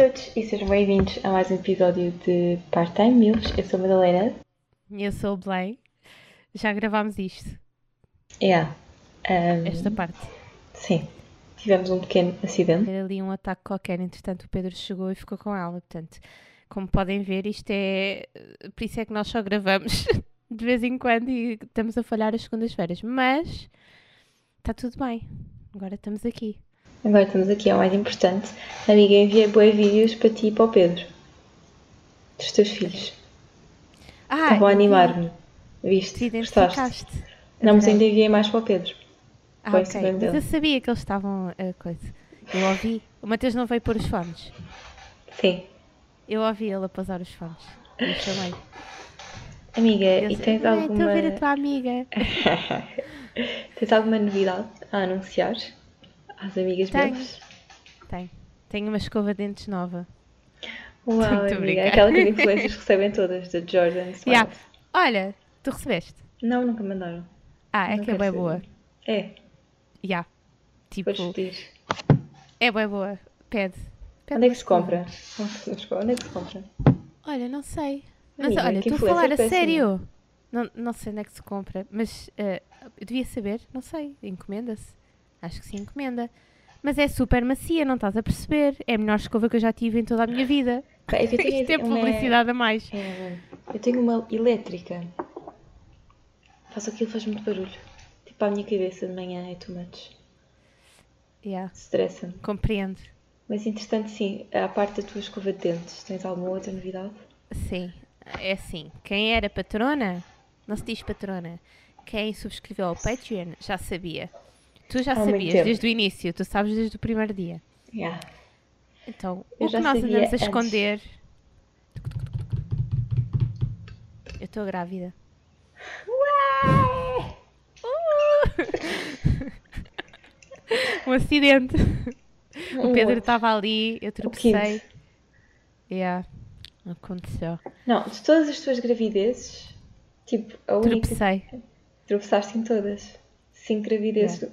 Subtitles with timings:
[0.00, 3.52] todos e sejam bem-vindos a mais um episódio de Part-Time Mills.
[3.54, 4.34] Eu sou a Madalena.
[4.90, 5.78] E eu sou o Blay.
[6.54, 7.58] Já gravámos isto,
[8.42, 8.74] Yeah.
[9.28, 10.16] Um, esta parte.
[10.72, 11.06] Sim.
[11.58, 12.88] Tivemos um pequeno acidente.
[12.88, 15.72] Era ali um ataque qualquer, entretanto o Pedro chegou e ficou com ela.
[15.82, 16.18] Portanto,
[16.70, 18.26] como podem ver, isto é.
[18.74, 20.06] Por isso é que nós só gravamos
[20.50, 23.02] de vez em quando e estamos a falhar as segundas-feiras.
[23.02, 23.68] Mas
[24.60, 25.28] está tudo bem.
[25.74, 26.56] Agora estamos aqui.
[27.04, 28.50] Agora estamos aqui ao mais importante.
[28.86, 31.04] Amiga, enviei bons vídeos para ti e para o Pedro.
[32.38, 33.12] Dos teus filhos.
[34.28, 35.30] Ah, a animar-me.
[35.82, 36.28] Te Viste?
[36.30, 37.06] Gostaste?
[37.62, 38.94] Não, mas ainda enviei mais para o Pedro.
[39.64, 40.12] Ah, Foi ok.
[40.12, 42.14] Mas eu sabia que eles estavam a coisa.
[42.52, 43.02] Eu ouvi.
[43.22, 44.52] O Mateus não veio pôr os fones.
[45.40, 45.62] Sim.
[46.28, 47.56] Eu ouvi ele a pousar os fones.
[47.98, 48.54] Eu chamei.
[49.76, 50.94] Amiga, Eu e tens "Mãe, alguma...
[50.94, 52.06] Estou a ver a tua amiga.
[53.78, 55.54] tens alguma novidade a anunciar
[56.40, 57.16] às amigas Tenho.
[58.08, 58.30] Tem.
[58.68, 60.06] Tenho uma escova de dentes nova.
[61.06, 61.56] Uau, amiga.
[61.56, 61.88] obrigada.
[61.88, 64.26] Aquela que as influências recebem todas, da Jordan Smith.
[64.26, 64.50] Yeah.
[64.92, 66.14] Olha, tu recebeste?
[66.42, 67.26] Não, nunca mandaram.
[67.72, 68.62] Ah, é Não que é bem boa.
[69.06, 69.30] É,
[70.04, 70.26] Yeah.
[70.88, 71.10] Tipo,
[72.58, 73.18] é bem boa.
[73.48, 73.74] Pede.
[74.26, 75.06] Pede Onde é que se compra?
[75.38, 76.64] Onde é que se compra?
[77.26, 78.02] Olha, não sei.
[78.36, 79.48] Mas Amiga, olha, estou a falar a péssima.
[79.48, 80.08] sério.
[80.50, 82.60] Não, não sei onde é que se compra, mas eu
[83.06, 84.16] devia saber, não sei.
[84.22, 84.94] Encomenda-se.
[85.42, 86.30] Acho que sim, encomenda.
[86.82, 88.76] Mas é super macia, não estás a perceber.
[88.86, 90.82] É a melhor escova que eu já tive em toda a minha vida.
[91.12, 92.90] É que eu tenho Isto é uma- publicidade a mais.
[92.92, 93.36] É,
[93.74, 95.02] eu tenho uma elétrica.
[96.70, 97.70] Faço aquilo, faz muito barulho.
[98.24, 100.16] Tipo, a minha cabeça de manhã é too much.
[101.44, 102.34] Yeah, Stressa-me.
[102.34, 103.00] compreendo.
[103.48, 107.12] Mas, entretanto, sim, a parte da tua escova de dentes, tens alguma outra novidade?
[107.68, 107.92] Sim,
[108.38, 108.92] é assim.
[109.02, 110.22] Quem era patrona,
[110.66, 111.58] não se diz patrona.
[112.06, 114.30] Quem subscreveu ao Patreon já sabia.
[114.90, 117.62] Tu já Há sabias desde o início, tu sabes desde o primeiro dia.
[117.94, 118.18] Yeah.
[119.06, 120.42] Então, Eu o que nós andamos a antes.
[120.42, 121.00] esconder.
[124.40, 125.14] Eu estou grávida.
[126.08, 127.40] Uh!
[131.06, 131.76] um acidente.
[132.82, 134.82] O Pedro estava ali, eu tropecei.
[135.90, 136.26] Yeah.
[136.84, 137.58] Aconteceu.
[137.86, 139.72] Não, de todas as tuas gravidezes,
[140.26, 141.44] tipo, a única Tropecei.
[142.06, 143.20] Tropeçaste em todas.
[143.52, 144.50] Cinco gravidezes.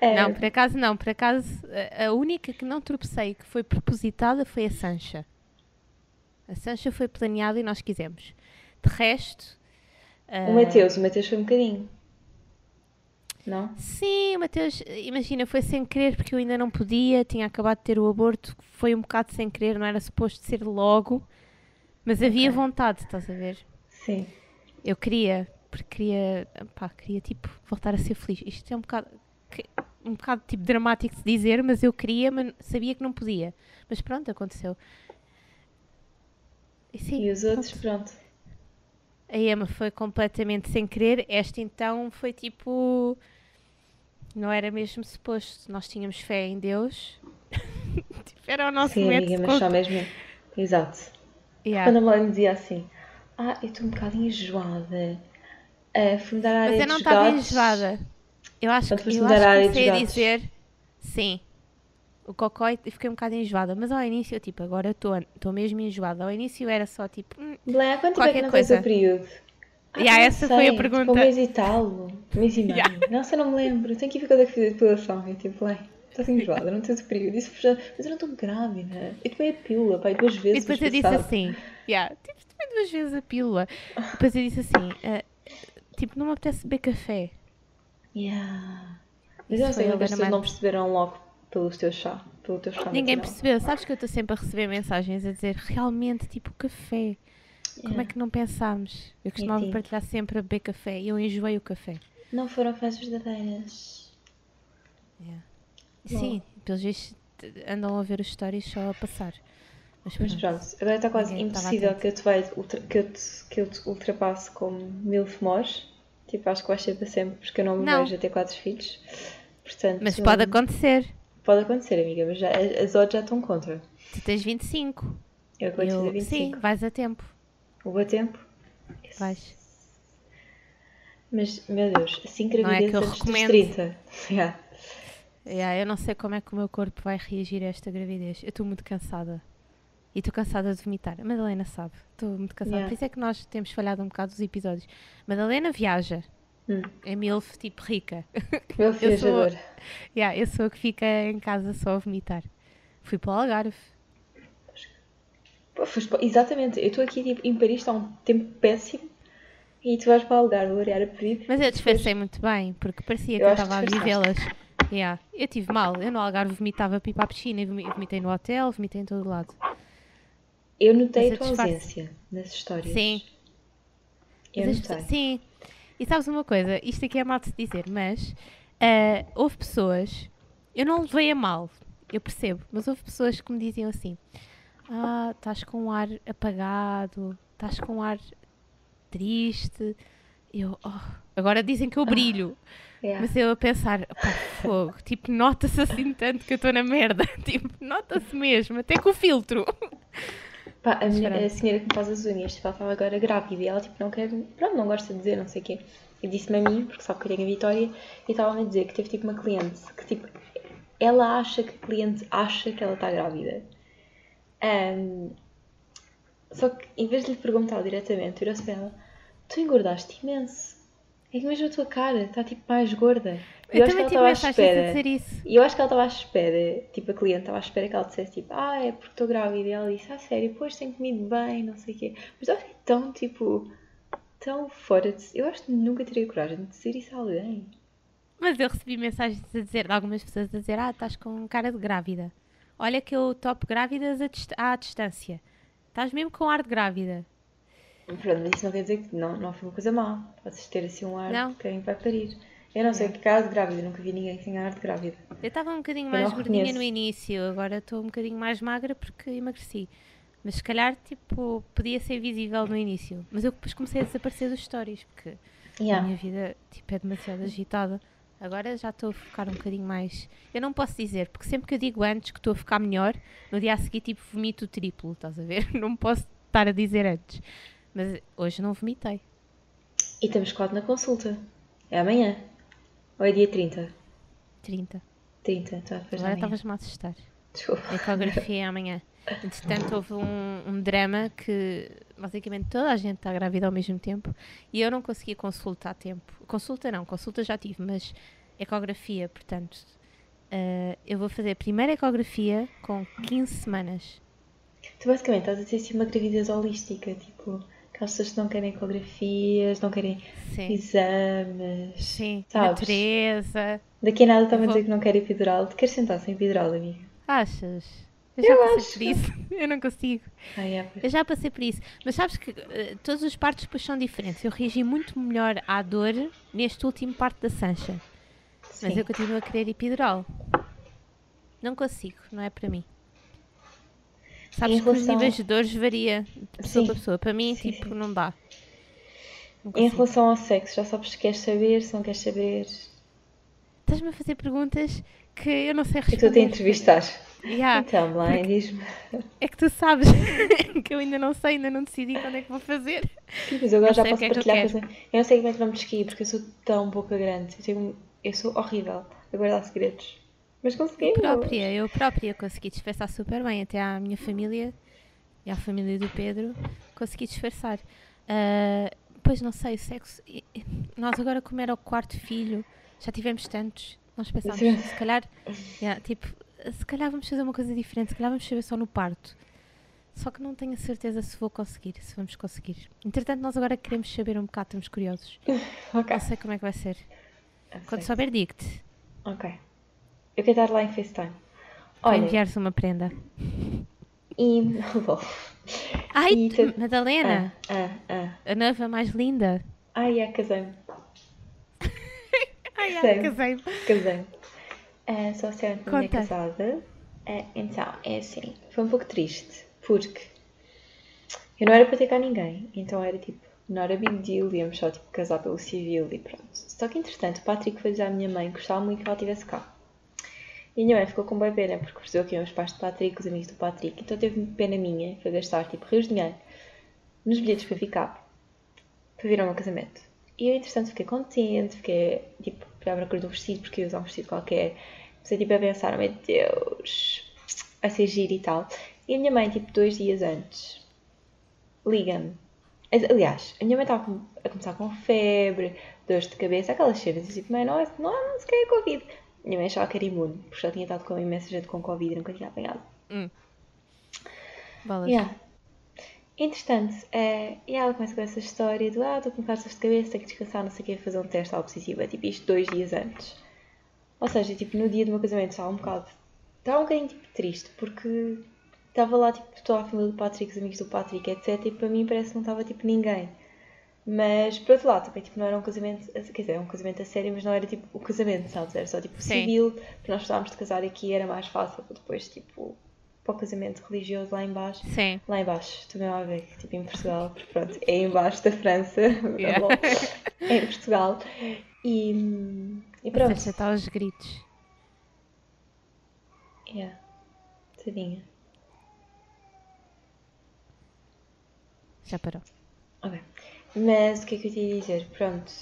[0.00, 0.96] É, Não, por acaso não.
[0.96, 1.48] Por acaso,
[2.06, 5.24] a- única que não tropecei que foi propositada foi a Sancha.
[6.48, 8.34] A Sancha foi planeada e nós quisemos.
[8.82, 9.58] De resto.
[10.44, 11.88] O ah, Mateus, o Mateus foi um bocadinho.
[13.46, 13.70] Não?
[13.76, 17.84] Sim, o Mateus, imagina, foi sem querer porque eu ainda não podia, tinha acabado de
[17.84, 21.26] ter o aborto, foi um bocado sem querer, não era suposto ser logo,
[22.04, 22.50] mas havia Ok.
[22.50, 23.58] vontade, estás a ver?
[23.88, 24.26] Sim.
[24.84, 28.42] Eu queria, porque queria, pá, queria tipo voltar a ser feliz.
[28.46, 29.08] Isto é um bocado,
[30.04, 33.54] um bocado tipo dramático de dizer, mas eu queria, mas sabia que não podia.
[33.88, 34.76] Mas pronto, aconteceu.
[36.92, 38.12] E, sim, E os outros, pronto.
[39.30, 41.24] A Emma foi completamente sem querer.
[41.26, 43.16] Esta então foi tipo.
[44.36, 45.72] Não era mesmo suposto.
[45.72, 47.18] Nós tínhamos fé em Deus.
[48.26, 49.32] tipo, era o nosso Sim, método.
[49.32, 50.06] amiga, mas só mesmo.
[50.54, 50.98] Exato.
[51.64, 51.90] Yeah.
[51.90, 52.86] Quando a mãe me dizia assim:
[53.38, 55.31] Ah, eu estou um bocado enjoada.
[55.94, 58.00] Ah, fui-me dar a área Mas eu não estava enjoada.
[58.60, 60.42] Eu acho que, eu acho que a dizer
[61.00, 61.40] sim.
[62.24, 63.74] O cocói e fiquei um bocado enjoada.
[63.74, 66.22] Mas ao início, eu, tipo, agora estou estou mesmo enjoada.
[66.24, 67.34] Ao início era só tipo.
[67.40, 68.78] hum, há quanto tempo é que Qualquer coisa.
[68.78, 69.26] o período?
[69.94, 71.00] Ah, Yeah, essa foi a sei, pergunta.
[71.00, 71.86] Tipo, um mês e tal.
[71.86, 72.76] Um mês e meio.
[72.76, 73.06] Yeah.
[73.10, 73.94] Nossa, eu não me lembro.
[73.96, 75.28] Tenho que ver quando é que fiz a depilação.
[75.28, 75.78] E tipo, Belém,
[76.10, 77.36] estás enjoada, não tens o período.
[77.36, 77.74] Isso já...
[77.74, 79.14] Mas eu não estou grávida.
[79.24, 80.60] Eu tomei a pílula, pai, duas E vezes.
[80.64, 81.54] depois eu disse assim,
[81.88, 83.68] yeah, tipo, tomei duas vezes a pílula.
[84.12, 85.22] Depois eu disse assim, ah,
[86.06, 87.30] tipo, não me apetece beber café.
[88.14, 89.00] Yeah.
[89.48, 91.18] Mas eu sei que as pessoas não perceberam logo
[91.50, 92.24] pelo teu chá.
[92.42, 93.20] Pelo teu chá Ninguém natural.
[93.20, 93.60] percebeu.
[93.60, 97.16] Sabes que eu estou sempre a receber mensagens a dizer realmente, tipo, café.
[97.86, 98.04] Como é Yeah.
[98.04, 99.14] que não pensámos?
[99.24, 102.00] Eu costumava partilhar sempre a beber café e eu enjoei o café.
[102.32, 104.12] Não foram fãs verdadeiras.
[106.04, 107.16] Sim, pelos vistos
[107.66, 109.34] andam a ver os stories só a passar.
[110.04, 110.40] Mas Mas pronto.
[110.40, 113.88] pronto, agora está quase impossível que eu, te vai, que, eu te, que eu te
[113.88, 115.88] ultrapasse como mil mores.
[116.32, 118.02] Tipo, acho que vais ser para sempre, porque eu não me Não.
[118.04, 118.98] vejo a ter quatro filhos.
[119.62, 121.06] Portanto, Mas pode acontecer.
[121.44, 123.82] pode acontecer, amiga, mas já, as odds já estão contra.
[124.14, 125.14] Tu tens 25.
[125.60, 126.58] Eu vou Eu, fazer sim, 25.
[126.60, 127.22] vais a tempo.
[127.84, 128.38] O bom tempo.
[129.18, 129.54] Vais.
[131.30, 133.48] Mas, meu Deus, assim Não é que gravidez eu recomendo.
[133.48, 133.96] 30.
[134.30, 134.58] Yeah.
[135.44, 138.42] Yeah, eu não sei como é que o meu corpo vai reagir a esta gravidez.
[138.42, 139.42] Eu estou muito cansada.
[140.14, 141.18] E estou cansada de vomitar.
[141.20, 141.92] A Madalena sabe.
[142.12, 142.76] Estou muito cansada.
[142.76, 142.88] Yeah.
[142.88, 144.86] Por isso é que nós temos falhado um bocado os episódios.
[145.26, 146.22] Madalena viaja.
[146.68, 146.82] Hum.
[147.04, 148.24] É MILF tipo rica.
[148.78, 149.48] Meu Eu sou-
[150.16, 152.42] yeah, eu sou a que fica em casa só a vomitar.
[153.02, 153.76] Fui para o Algarve.
[156.20, 159.08] Exatamente, eu estou aqui tipo, em Paris, está um tempo péssimo
[159.82, 161.44] e tu vais para o Algarve variar a pedir.
[161.48, 164.36] Mas eu disfarcei muito bem, porque parecia que Eu estava a vivê-las.
[164.92, 165.18] Yeah.
[165.32, 165.96] Eu tive mal.
[166.00, 169.00] Eu no Algarve vomitava para ir para a piscina, e vomi- vomitei no hotel, vomitei
[169.00, 169.52] em todo lado.
[170.84, 172.92] Eu notei a tua ausência nas histórias.
[172.92, 173.22] Sim.
[174.52, 175.04] Eu Mas as notei.
[175.06, 175.40] sim.
[175.98, 176.80] E sabes uma coisa?
[176.82, 178.34] Isto aqui é mal de se dizer, mas
[178.80, 180.28] ah, houve pessoas,
[180.74, 181.70] eu não levei a mal,
[182.12, 184.18] eu percebo, mas houve pessoas que me diziam assim:
[184.90, 188.18] Ah, estás com um ar apagado, estás com um ar
[189.08, 189.96] triste.
[190.52, 191.00] Eu, "Oh."
[191.36, 192.56] agora dizem que eu brilho,
[193.02, 193.20] Yeah.
[193.20, 194.30] mas eu a pensar, pá,
[194.62, 199.10] fogo, tipo, nota-se assim tanto que eu estou na merda, tipo, nota-se mesmo, até com
[199.10, 199.64] o filtro.
[200.82, 201.44] Pá, a, Esperando.
[201.44, 203.94] a senhora que me faz as unhas, tipo, ela estava agora grávida e ela tipo,
[204.00, 205.80] não quer, pronto, não gosta de dizer, não sei o quê.
[206.22, 207.90] E disse-me a mim, porque sabe que eu tenho a Vitória,
[208.28, 210.28] e estava-me a dizer que teve tipo uma cliente que tipo,
[210.98, 213.62] ela acha que a cliente acha que ela está grávida.
[214.60, 215.30] Ahm,
[216.52, 218.94] só que em vez de lhe perguntar diretamente, virou-se para ela:
[219.48, 220.71] Tu engordaste imenso.
[221.32, 223.38] É que mesmo a tua cara está tipo mais gorda.
[223.72, 224.86] E Eu, acho que também ela tive estava à espera.
[224.88, 225.42] dizer isso.
[225.46, 227.94] E eu acho que ela estava à espera, tipo, a cliente estava à espera que
[227.94, 229.68] ela dissesse, tipo, ah, é porque estou grávida.
[229.68, 232.14] E ela disse, ah, sério, pois tenho comido bem, não sei o quê.
[232.38, 233.70] Mas eu achei tão, tipo,
[234.38, 235.26] tão fora de.
[235.34, 237.66] Eu acho que nunca teria coragem de dizer isso a alguém.
[238.38, 241.72] Mas eu recebi mensagens a dizer, de algumas pessoas a dizer, ah, estás com cara
[241.72, 242.30] de grávida.
[242.78, 244.20] Olha que eu topo grávidas
[244.58, 245.40] à distância.
[245.88, 247.24] Estás mesmo com ar de grávida.
[248.06, 250.34] Pronto, mas isso não quer dizer que não, não foi uma coisa má.
[250.42, 251.50] Podes ter assim um ar Não.
[251.50, 252.36] de quem vai parir.
[252.74, 255.16] Eu não sei que de grávida, nunca vi ninguém sem ar de grávida.
[255.42, 256.74] Eu estava um bocadinho Eu mais gordinha reconheço.
[256.78, 259.88] no início, agora estou um bocadinho mais magra porque emagreci.
[260.42, 263.24] Mas se calhar, tipo, podia ser visível no início.
[263.30, 266.04] Mas eu depois comecei a desaparecer dos stories, porque a Yeah.
[266.06, 268.00] minha vida, tipo, é demasiado agitada.
[268.40, 270.28] Agora já estou a focar um bocadinho mais.
[270.52, 273.14] Eu não posso dizer, porque sempre que eu digo antes que estou a ficar melhor,
[273.52, 275.68] no dia a seguir, tipo, vomito o triplo, estás a ver?
[275.78, 277.40] Não posso estar a dizer antes.
[277.94, 279.20] Mas hoje não vomitei.
[280.22, 281.38] E estamos quase na consulta.
[281.90, 282.36] É amanhã.
[283.18, 283.92] Ou é dia 30?
[284.62, 285.02] 30.
[285.42, 286.34] 30, então depois Agora manhã.
[286.34, 287.14] estavas-me a assustar.
[287.52, 287.82] Desculpa.
[287.88, 289.02] A ecografia é amanhã.
[289.44, 294.34] Entretanto, houve um, um drama que basicamente toda a gente está grávida ao mesmo tempo
[294.72, 296.32] e eu não consegui consulta a tempo.
[296.46, 298.14] Consulta não, consulta já tive, mas
[298.58, 299.78] ecografia, portanto,
[300.50, 304.20] eh, eu vou fazer a primeira ecografia com 15 semanas.
[304.98, 307.62] Tu basicamente estás a ter assim uma gravidez holística, tipo,
[307.94, 310.22] aquelas pessoas que não querem ecografias, não querem
[310.54, 312.04] Sim, exames.
[312.04, 312.44] sim.
[312.48, 312.70] Sabes?
[312.80, 313.80] Natureza.
[314.02, 315.66] Daqui a nada estava a dizer que não quer epidural.
[315.66, 316.98] Tu queres sentar sem epidural, amiga?
[317.28, 317.84] Achas?
[318.36, 318.92] Eu já Eu passei acho.
[318.94, 319.32] por isso.
[319.52, 320.24] Eu não consigo.
[320.56, 320.86] Ah, é.
[321.02, 321.80] Eu já passei por isso.
[322.04, 324.42] Mas sabes que eh, todas as partes depois são diferentes.
[324.44, 326.14] Eu reagi muito melhor à dor
[326.52, 328.00] neste último parte da Sancha.
[328.62, 328.98] Mas Sim.
[328.98, 330.24] eu continuo a querer epidural.
[331.62, 332.82] Não consigo, não é para mim.
[334.52, 336.86] Sabes Em que os relação- níveis de dores varia de pessoa Sim.
[336.86, 337.18] para pessoa.
[337.18, 337.94] Para mim, Sim, tipo, sim.
[337.94, 338.32] não dá.
[339.64, 342.66] Não Em relação ao sexo, já sabes se queres saber, se não queres saber.
[343.80, 345.02] Estás-me a fazer perguntas
[345.34, 346.16] que eu não sei Eu responder.
[346.26, 347.02] estou-te a entrevistar.
[347.44, 348.80] Yeah, Então, Blaine, diz-me.
[349.40, 350.06] é que tu sabes
[350.84, 353.10] que eu ainda não sei, ainda não decidi quando é que vou fazer.
[353.48, 354.72] Sim, Mas eu agora já posso é que eu partilhar quero.
[354.72, 354.86] coisa.
[355.12, 357.56] Eu não sei como é que vamos esqui, porque eu sou tão boca grande.
[357.58, 357.96] Eu, tenho...
[358.22, 360.16] eu sou horrível a guardar segredos.
[360.62, 361.18] Mas conseguimos.
[361.18, 364.72] própria, eu própria consegui disfarçar super bem, até à minha família
[365.44, 366.54] e à família do Pedro,
[366.94, 367.78] consegui disfarçar.
[368.28, 368.90] Ah,
[369.22, 370.22] pois não sei, o sexo.
[370.96, 372.64] Nós agora, como era o quarto filho,
[373.00, 375.24] já tivemos tantos, nós pensámos, se calhar,
[375.80, 376.28] yeah, tipo,
[376.72, 379.36] se calhar vamos fazer uma coisa diferente, se calhar vamos saber só no parto.
[380.14, 382.90] Só que não tenho a certeza se vou conseguir, se vamos conseguir.
[383.04, 385.40] Entretanto, nós agora queremos saber um bocado, estamos curiosos.
[385.94, 386.16] Ok.
[386.16, 386.96] Não sei como é que vai ser.
[387.70, 388.82] Eu Quando souber, digo-te.
[389.24, 389.58] Ok.
[390.36, 391.32] Eu quero estar lá em FaceTime.
[392.02, 393.10] Olha, enviar-se uma prenda.
[394.38, 394.62] e.
[396.14, 397.54] Ai, E tu- Madalena!
[397.68, 397.74] Ah,
[398.08, 398.50] ah, ah.
[398.50, 399.62] A noiva mais linda.
[399.94, 400.72] Ai, é, casei-me.
[402.76, 403.22] Ai, Sério?
[403.22, 403.62] casei-me.
[403.86, 404.26] Casei-me.
[405.06, 406.08] Ah, sou mulher Conta.
[406.08, 406.82] casada.
[407.26, 408.54] Ah, então, é assim.
[408.70, 409.64] Foi um pouco triste.
[409.86, 410.22] Porque
[411.60, 412.68] eu não era para ter cá ninguém.
[412.74, 414.52] Então era tipo, não era big deal.
[414.52, 416.42] Íamos só tipo casar pelo civil e pronto.
[416.52, 419.14] Só que entretanto, o Patrick foi dizer à minha mãe que gostava muito que ela
[419.14, 419.72] estivesse cá.
[420.76, 422.78] E a minha mãe ficou com bem pena, porque percebeu que iam os pais do
[422.78, 424.02] Patrick, os amigos do Patrick.
[424.02, 426.34] Então teve pena minha, foi gastar tipo rios de dinheiro
[427.24, 428.30] nos bilhetes para ficar,
[429.16, 430.00] para vir ao meu casamento.
[430.38, 434.00] E eu, entretanto, fiquei contente, fiquei tipo, à procura de um vestido, porque ia usar
[434.00, 434.74] um vestido qualquer.
[435.16, 437.32] Comecei tipo a pensar, oh, meu Deus,
[437.80, 438.66] vai ser giro e tal.
[439.06, 440.84] E a minha mãe, tipo, dois dias antes,
[441.86, 442.34] liga-me.
[442.90, 445.76] Aliás, a minha mãe estava a começar com febre,
[446.06, 447.28] dores de cabeça, aquelas cenas.
[447.30, 449.04] E tipo, mãe, não, é- não, não se quer Covid.
[449.44, 452.12] Minha mãe achava que era imune, porque já tinha estado com imensa gente com Covid
[452.12, 452.80] e nunca tinha apanhado.
[453.10, 453.28] Hum.
[455.08, 455.34] Yeah.
[456.38, 460.12] Entretanto, eh, e ela começa com essa história do ah, estou com cansas de cabeça,
[460.12, 462.02] tenho que descansar, não sei o quê, fazer um teste ao positivo.
[462.02, 463.36] É tipo isto dois dias antes.
[464.18, 466.08] Ou seja, tipo, no dia do meu casamento estava um bocado.
[466.58, 468.38] Estava um bocadinho tipo, triste, porque
[468.88, 471.66] estava lá tipo, toda a família do Patrick, os amigos do Patrick, etc.
[471.66, 473.28] E para mim parece que não estava tipo ninguém.
[474.04, 476.66] Mas por outro lado, também tipo, não era um casamento, a- quer dizer, era um
[476.66, 478.74] casamento a sério, mas não era tipo o casamento, sabes?
[478.74, 479.40] Era só tipo Sim.
[479.40, 482.76] civil, porque nós precisávamos de casar aqui era mais fácil para depois tipo
[483.24, 484.84] para o casamento religioso lá em baixo.
[484.88, 485.20] Sim.
[485.28, 488.50] Lá em baixo, também a ver, tipo em Portugal, porque pronto, é em baixo da
[488.50, 489.00] França,
[489.38, 489.64] Yeah.
[490.40, 491.18] é em Portugal.
[491.84, 492.12] E,
[493.04, 493.34] e A pronto.
[493.34, 494.44] festa está aos gritos.
[496.66, 496.94] Yeah.
[497.76, 498.22] Tadinha.
[502.04, 502.42] Já parou.
[503.02, 503.51] Ok.
[503.74, 505.06] Mas o que é que eu te ia dizer?
[505.16, 505.52] Pronto.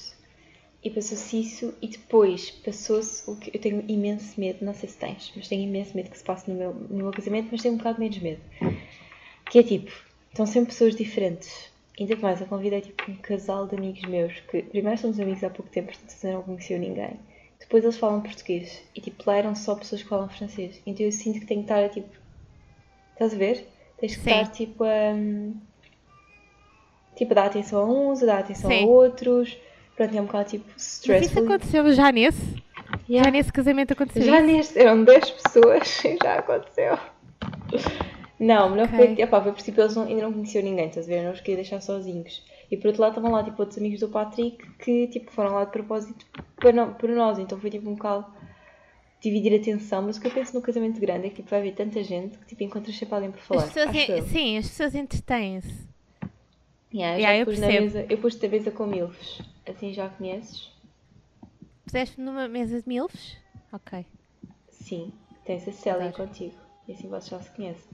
[0.83, 4.97] E passou-se isso e depois passou-se o que eu tenho imenso medo, não sei se
[4.97, 7.75] tens, mas tenho imenso medo que se passe no meu, no meu casamento, mas tenho
[7.75, 8.41] um bocado menos medo.
[9.51, 9.93] Que é tipo,
[10.31, 11.71] estão sempre pessoas diferentes.
[11.99, 15.51] Ainda mais, eu convidei tipo um casal de amigos meus que primeiro somos amigos há
[15.51, 17.19] pouco tempo, portanto eu não conhecia ninguém.
[17.59, 20.81] Depois eles falam português e tipo lá eram só pessoas que falam francês.
[20.87, 22.09] Então eu sinto que tenho que estar a tipo.
[23.13, 23.69] Estás a ver?
[23.99, 24.31] Tens que Sim.
[24.31, 25.13] estar tipo a.
[27.21, 28.85] Tipo, a dar atenção a uns, a dar atenção Sim.
[28.85, 29.57] a outros.
[29.95, 31.45] Pronto, é um bocado tipo Mas isso stressful.
[31.45, 32.41] aconteceu já nesse?
[33.09, 33.29] Yeah.
[33.29, 34.47] Já nesse casamento aconteceu Já isso?
[34.47, 36.99] neste, eram 10 pessoas e já aconteceu.
[38.39, 39.13] Não, não foi.
[39.13, 39.23] Ok.
[39.25, 41.23] Epá, foi por tipo, eles não- ainda não conheciam ninguém, estás a ver?
[41.23, 42.43] Não os queria deixar sozinhos.
[42.71, 45.65] E por outro lado estavam lá tipo outros amigos do Patrick que tipo foram lá
[45.65, 46.25] de propósito
[46.57, 48.25] para, no- para nós, então foi tipo um bocado
[49.21, 51.59] dividir a atenção, mas o que eu penso no casamento grande é que tipo, vai
[51.61, 53.65] haver tanta gente que tipo encontras sempre alguém para falar.
[53.65, 55.90] As pessoas, sim, as pessoas entretêm-se.
[56.93, 57.85] Yeah, eu Yeah, já eu pus na percebo.
[57.85, 59.43] mesa, eu pus-te a mesa com milfos.
[59.67, 60.71] Assim já conheces?
[61.85, 63.37] Puseste numa mesa de milfs?
[63.73, 64.05] Ok.
[64.69, 65.13] Sim,
[65.45, 66.29] tens a Célia Adoro.
[66.29, 66.55] contigo.
[66.89, 67.91] E assim vocês já se conhecem.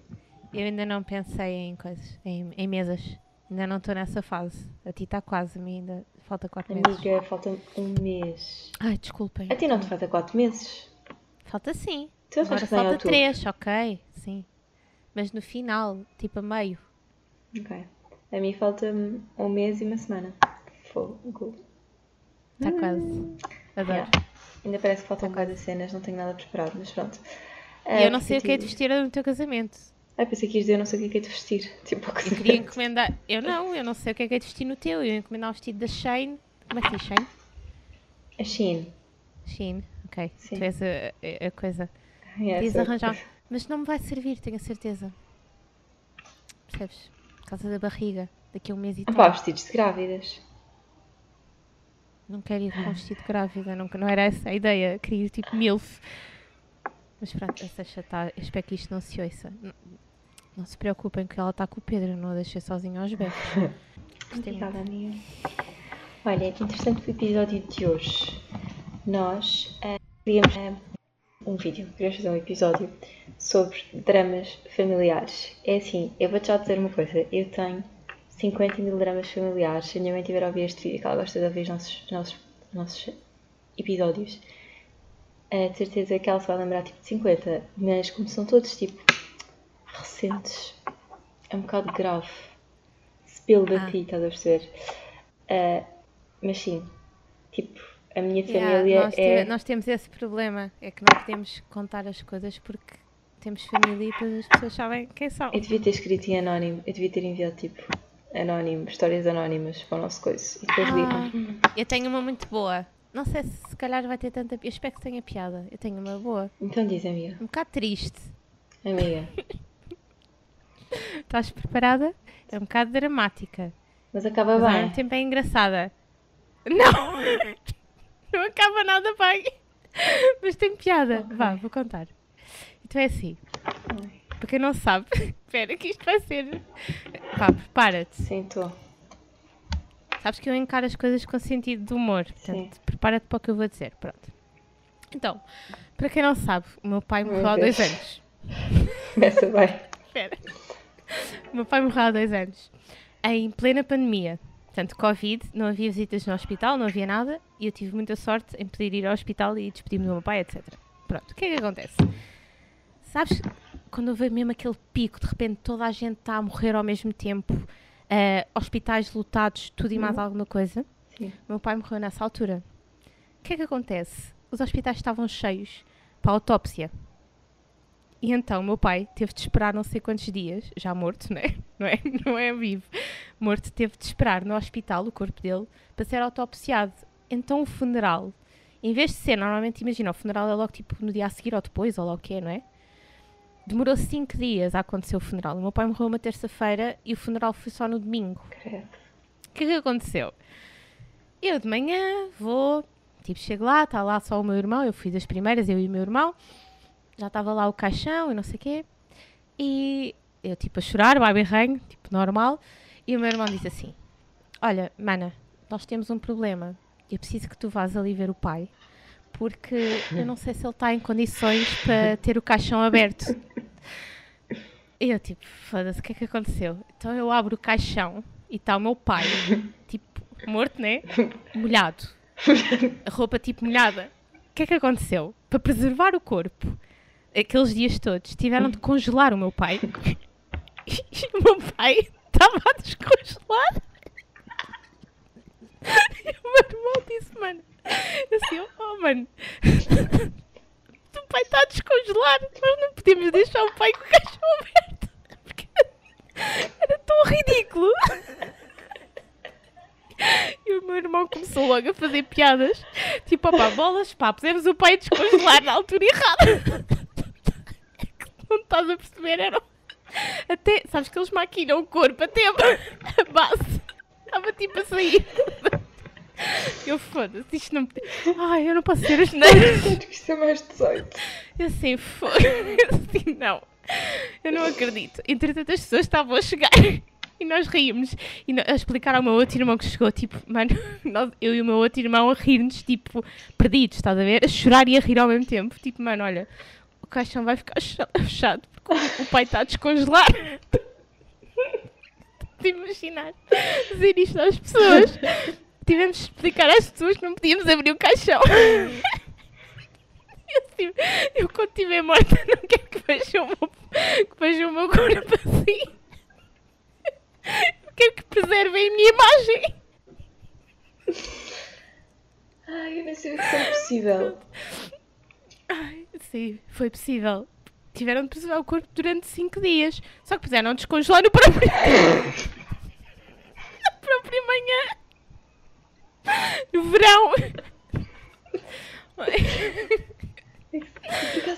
[0.55, 3.01] Eu ainda não pensei em coisas, em, em mesas.
[3.51, 4.67] Ainda não estou nessa fase.
[4.85, 6.99] A ti está quase, a mim ainda falta 4 meses.
[6.99, 8.73] Amiga, falta um mês.
[8.81, 9.49] Ai, desculpem.
[9.53, 10.91] A ti não te falta 4 meses?
[11.45, 12.09] Falta sim.
[12.31, 13.09] Tu Agora falta outubro?
[13.09, 14.01] 3, ok.
[14.15, 14.45] Sim.
[15.15, 16.79] Mas no final, tipo a meio.
[17.59, 17.85] Ok.
[18.37, 18.93] A mim falta
[19.39, 20.35] um mês e uma semana.
[20.93, 21.55] Fogo.
[22.61, 23.37] Está quase.
[23.75, 23.93] Adoro.
[23.99, 24.11] Yeah.
[24.63, 27.19] Ainda parece que faltam quase cenas, não tenho nada preparado, mas pronto.
[27.87, 29.79] E eu não Ah, sei o que é de te vestir no teu casamento.
[30.19, 31.73] Ai, pensei que ias dizer, eu não sei o que é que é de vestir.
[31.85, 33.17] Tipo, Eu queria encomendar.
[33.29, 34.99] Eu não, eu não sei o que é que é de vestir no teu.
[34.99, 36.39] Eu ia encomendar o vestido da Shane.
[36.69, 37.27] Como é que diz Shane?
[38.39, 38.93] A Shein.
[39.47, 40.31] Shein, ok.
[40.37, 40.57] Sim.
[40.57, 41.89] Tu és a, a- coisa.
[42.39, 43.17] Yeah, arranjar.
[43.49, 45.11] Mas não me vai servir, tenho a certeza.
[46.67, 47.11] Percebes?
[47.47, 48.29] Causa da barriga.
[48.53, 49.15] Daqui a um mês e Ah, tal.
[49.15, 50.41] pá, vestidos de grávidas.
[52.29, 54.99] Não quero ir com vestido grávida, não, não era essa a ideia.
[54.99, 56.01] Queria ir tipo milf.
[57.21, 59.53] Mas pronto, essa chata, eu espero que isto não se ouça.
[59.63, 59.73] Não,
[60.57, 63.35] não se preocupem que ela está com o Pedro, não a deixei sozinha aos berros.
[64.33, 64.49] Muito.
[64.49, 65.17] Obrigada, amiga.
[66.25, 68.43] Olha, que interessante o episódio de hoje.
[69.07, 70.75] Nós eh, queríamos eh,
[71.47, 72.91] um vídeo, queríamos fazer um episódio
[73.39, 75.57] sobre dramas familiares.
[75.65, 77.27] É assim, eu vou-te já dizer uma coisa.
[77.33, 77.85] Eu tenho
[78.29, 79.87] 50 mil dramas familiares.
[79.87, 81.69] Se a minha mãe tiver a ouvir este vídeo, que ela gosta de ouvir os
[81.69, 82.35] nossos, os nossos,
[82.69, 83.15] os nossos
[83.79, 84.41] episódios,
[85.51, 87.63] eh, de certeza que ela se vai lembrar tipo de 50.
[87.77, 89.01] Mas como são todos tipo
[89.87, 90.75] recentes,
[91.49, 92.29] é um bocado grave.
[93.27, 93.91] Spill da Ah.
[93.91, 94.71] ti, estás a perceber?
[95.49, 95.85] Ah,
[96.43, 96.83] mas sim,
[97.53, 97.81] tipo,
[98.17, 99.45] a minha Yeah, família nós, é.
[99.45, 102.95] nós temos esse problema, é que não podemos contar as coisas porque
[103.41, 105.51] temos família e depois as pessoas sabem quem são.
[105.53, 107.83] Eu devia ter escrito em anónimo, eu devia ter enviado tipo
[108.35, 110.59] anónimo, histórias anónimas para o nosso coisa.
[110.63, 111.57] E depois Ah, ligam.
[111.77, 112.87] eu tenho uma muito boa.
[113.13, 114.57] Não sei se se calhar vai ter tanta.
[114.57, 115.67] Eu espero que tenha piada.
[115.71, 116.51] Eu tenho uma boa.
[116.61, 117.37] Então diz, amiga.
[117.41, 118.21] Um bocado triste.
[118.85, 119.27] Amiga.
[121.21, 122.13] Estás preparada?
[122.51, 123.73] É um bocado dramática.
[124.13, 124.81] Mas acaba Mas ao bem.
[124.83, 125.93] mesmo tempo é engraçada.
[126.67, 127.17] Não!
[128.37, 129.47] Não acaba nada bem.
[130.43, 131.21] Mas tem piada.
[131.21, 131.37] Ok.
[131.37, 132.07] Vá, vou contar.
[132.85, 133.35] Então é assim.
[134.39, 135.07] Para quem não sabe,
[135.47, 136.61] espera que isto vai ser.
[137.39, 138.15] Vá, prepara-te.
[138.15, 138.71] Sim, estou.
[140.23, 142.27] Sabes que eu encaro as coisas com sentido de humor.
[142.27, 143.93] Portanto, prepara-te para o que eu vou dizer.
[143.99, 144.31] Pronto.
[145.15, 145.41] Então,
[145.97, 148.23] para quem não sabe, o meu pai morreu há dois anos.
[149.15, 149.81] Começa bem.
[150.09, 150.37] Espera.
[151.55, 152.71] O meu pai morreu há dois anos.
[153.25, 154.39] Em plena pandemia.
[154.77, 157.41] Portanto, Covid, não havia visitas no hospital, não havia nada.
[157.59, 160.41] E eu tive muita sorte em poder ir ao hospital e despedir-me do meu pai,
[160.41, 160.63] etc.
[161.09, 161.97] Pronto, o que é que acontece?
[163.01, 163.41] Sabes,
[163.91, 167.11] quando houve mesmo aquele pico, de repente toda a gente está a morrer ao mesmo
[167.11, 167.55] tempo,
[168.11, 170.23] eh, hospitais lotados, tudo e mais Uhum.
[170.25, 170.85] alguma coisa.
[171.17, 171.33] Sim.
[171.49, 172.63] Meu pai morreu nessa altura.
[173.41, 174.35] O que é que acontece?
[174.51, 175.87] Os hospitais estavam cheios
[176.21, 176.91] para a autópsia.
[178.27, 181.55] E então meu pai teve de esperar não sei quantos dias, já morto, né?
[181.79, 182.01] não é?
[182.25, 182.83] Não é vivo.
[183.39, 185.65] Morto, teve de esperar no hospital o corpo dele
[185.95, 186.93] para ser autopsiado.
[187.31, 188.33] Então o funeral,
[188.83, 191.55] em vez de ser, normalmente imagina, o funeral é logo tipo no dia a seguir
[191.55, 192.65] ou depois, ou lá o que é, não é?
[193.65, 195.57] Demorou 5 dias a acontecer o funeral.
[195.57, 198.45] O meu pai morreu uma terça-feira e o funeral foi só no domingo.
[198.61, 198.89] Credo.
[199.51, 200.35] O que é que aconteceu?
[201.41, 202.85] Eu de manhã vou,
[203.23, 205.87] tipo, chego lá, está lá só o meu irmão, eu fui das primeiras, eu e
[205.87, 206.35] o meu irmão,
[207.17, 208.85] já estava lá o caixão e não sei o quê,
[209.59, 212.61] e eu, tipo, a chorar, vai berranho, tipo, normal,
[213.07, 213.95] e o meu irmão disse assim:
[214.61, 215.33] Olha, mana,
[215.71, 216.77] nós temos um problema,
[217.11, 218.69] eu preciso que tu vás ali ver o pai,
[219.33, 223.25] porque eu não sei se ele está em condições para ter o caixão aberto.
[224.99, 226.79] E eu, tipo, foda-se, o que é que aconteceu?
[226.97, 229.25] Então eu abro o caixão e está o meu pai,
[229.87, 231.03] tipo, morto, né?
[231.55, 232.09] Molhado.
[233.05, 234.11] A roupa, tipo, molhada.
[234.35, 235.35] O que é que aconteceu?
[235.51, 236.79] Para preservar o corpo,
[237.41, 239.81] aqueles dias todos, tiveram de congelar o meu pai.
[240.89, 243.83] E o meu pai estava a descongelar.
[246.25, 249.27] E o meu irmão disse, mano, assim, oh mano,
[251.17, 255.09] o pai está a descongelar, nós não podemos deixar o pai com o caixão aberto.
[255.43, 255.69] Porque
[256.81, 257.91] era tão ridículo.
[260.65, 262.81] E o meu irmão começou logo a fazer piadas.
[263.27, 266.87] Tipo, opá, bolas, pá, pusemos o pai a descongelar na altura errada.
[268.51, 269.61] Não estás a perceber, era...
[270.49, 273.83] Até, sabes que eles maquinam o corpo até a, a base.
[274.25, 275.25] Estava tipo a sair.
[276.87, 277.89] Eu foda-se, isto não.
[278.39, 279.87] Ai, eu não posso ser as neiras.
[279.87, 281.17] Acho que isto é mais 18.
[281.59, 283.63] Eu assim, foda-se, assim, não.
[284.45, 285.23] Eu não acredito.
[285.27, 286.69] Entretanto, as pessoas estavam a chegar
[287.41, 288.15] e nós ríamos.
[288.47, 290.71] E no- a explicar ao meu outro irmão que chegou, tipo, mano,
[291.05, 293.25] nós- eu e o meu outro irmão a rir-nos, tipo,
[293.57, 294.45] perdidos, estás a ver?
[294.45, 295.75] A chorar e a rir ao mesmo tempo.
[295.83, 296.47] Tipo, mano, olha,
[297.07, 300.27] o caixão vai ficar cha- fechado porque o- pai está a descongelar.
[302.61, 303.33] De imaginar
[303.93, 305.11] dizer isto às pessoas.
[305.87, 308.41] Tivemos de explicar às pessoas que não podíamos abrir o caixão.
[310.79, 310.95] Eu,
[311.35, 313.57] eu quando estiver morta não quero que vejam o meu,
[314.27, 315.83] que vejam o meu corpo assim.
[317.85, 319.75] Eu quero que preservem a minha imagem.
[322.69, 324.39] Ai, eu nem sei o que é possível.
[325.69, 327.47] Ai, sim, foi possível.
[327.95, 330.01] Tiveram de preservar o corpo durante 5 dias.
[330.23, 331.69] Só que puseram descongelar no próprio
[333.85, 334.97] Na própria manhã.
[336.73, 337.33] No verão.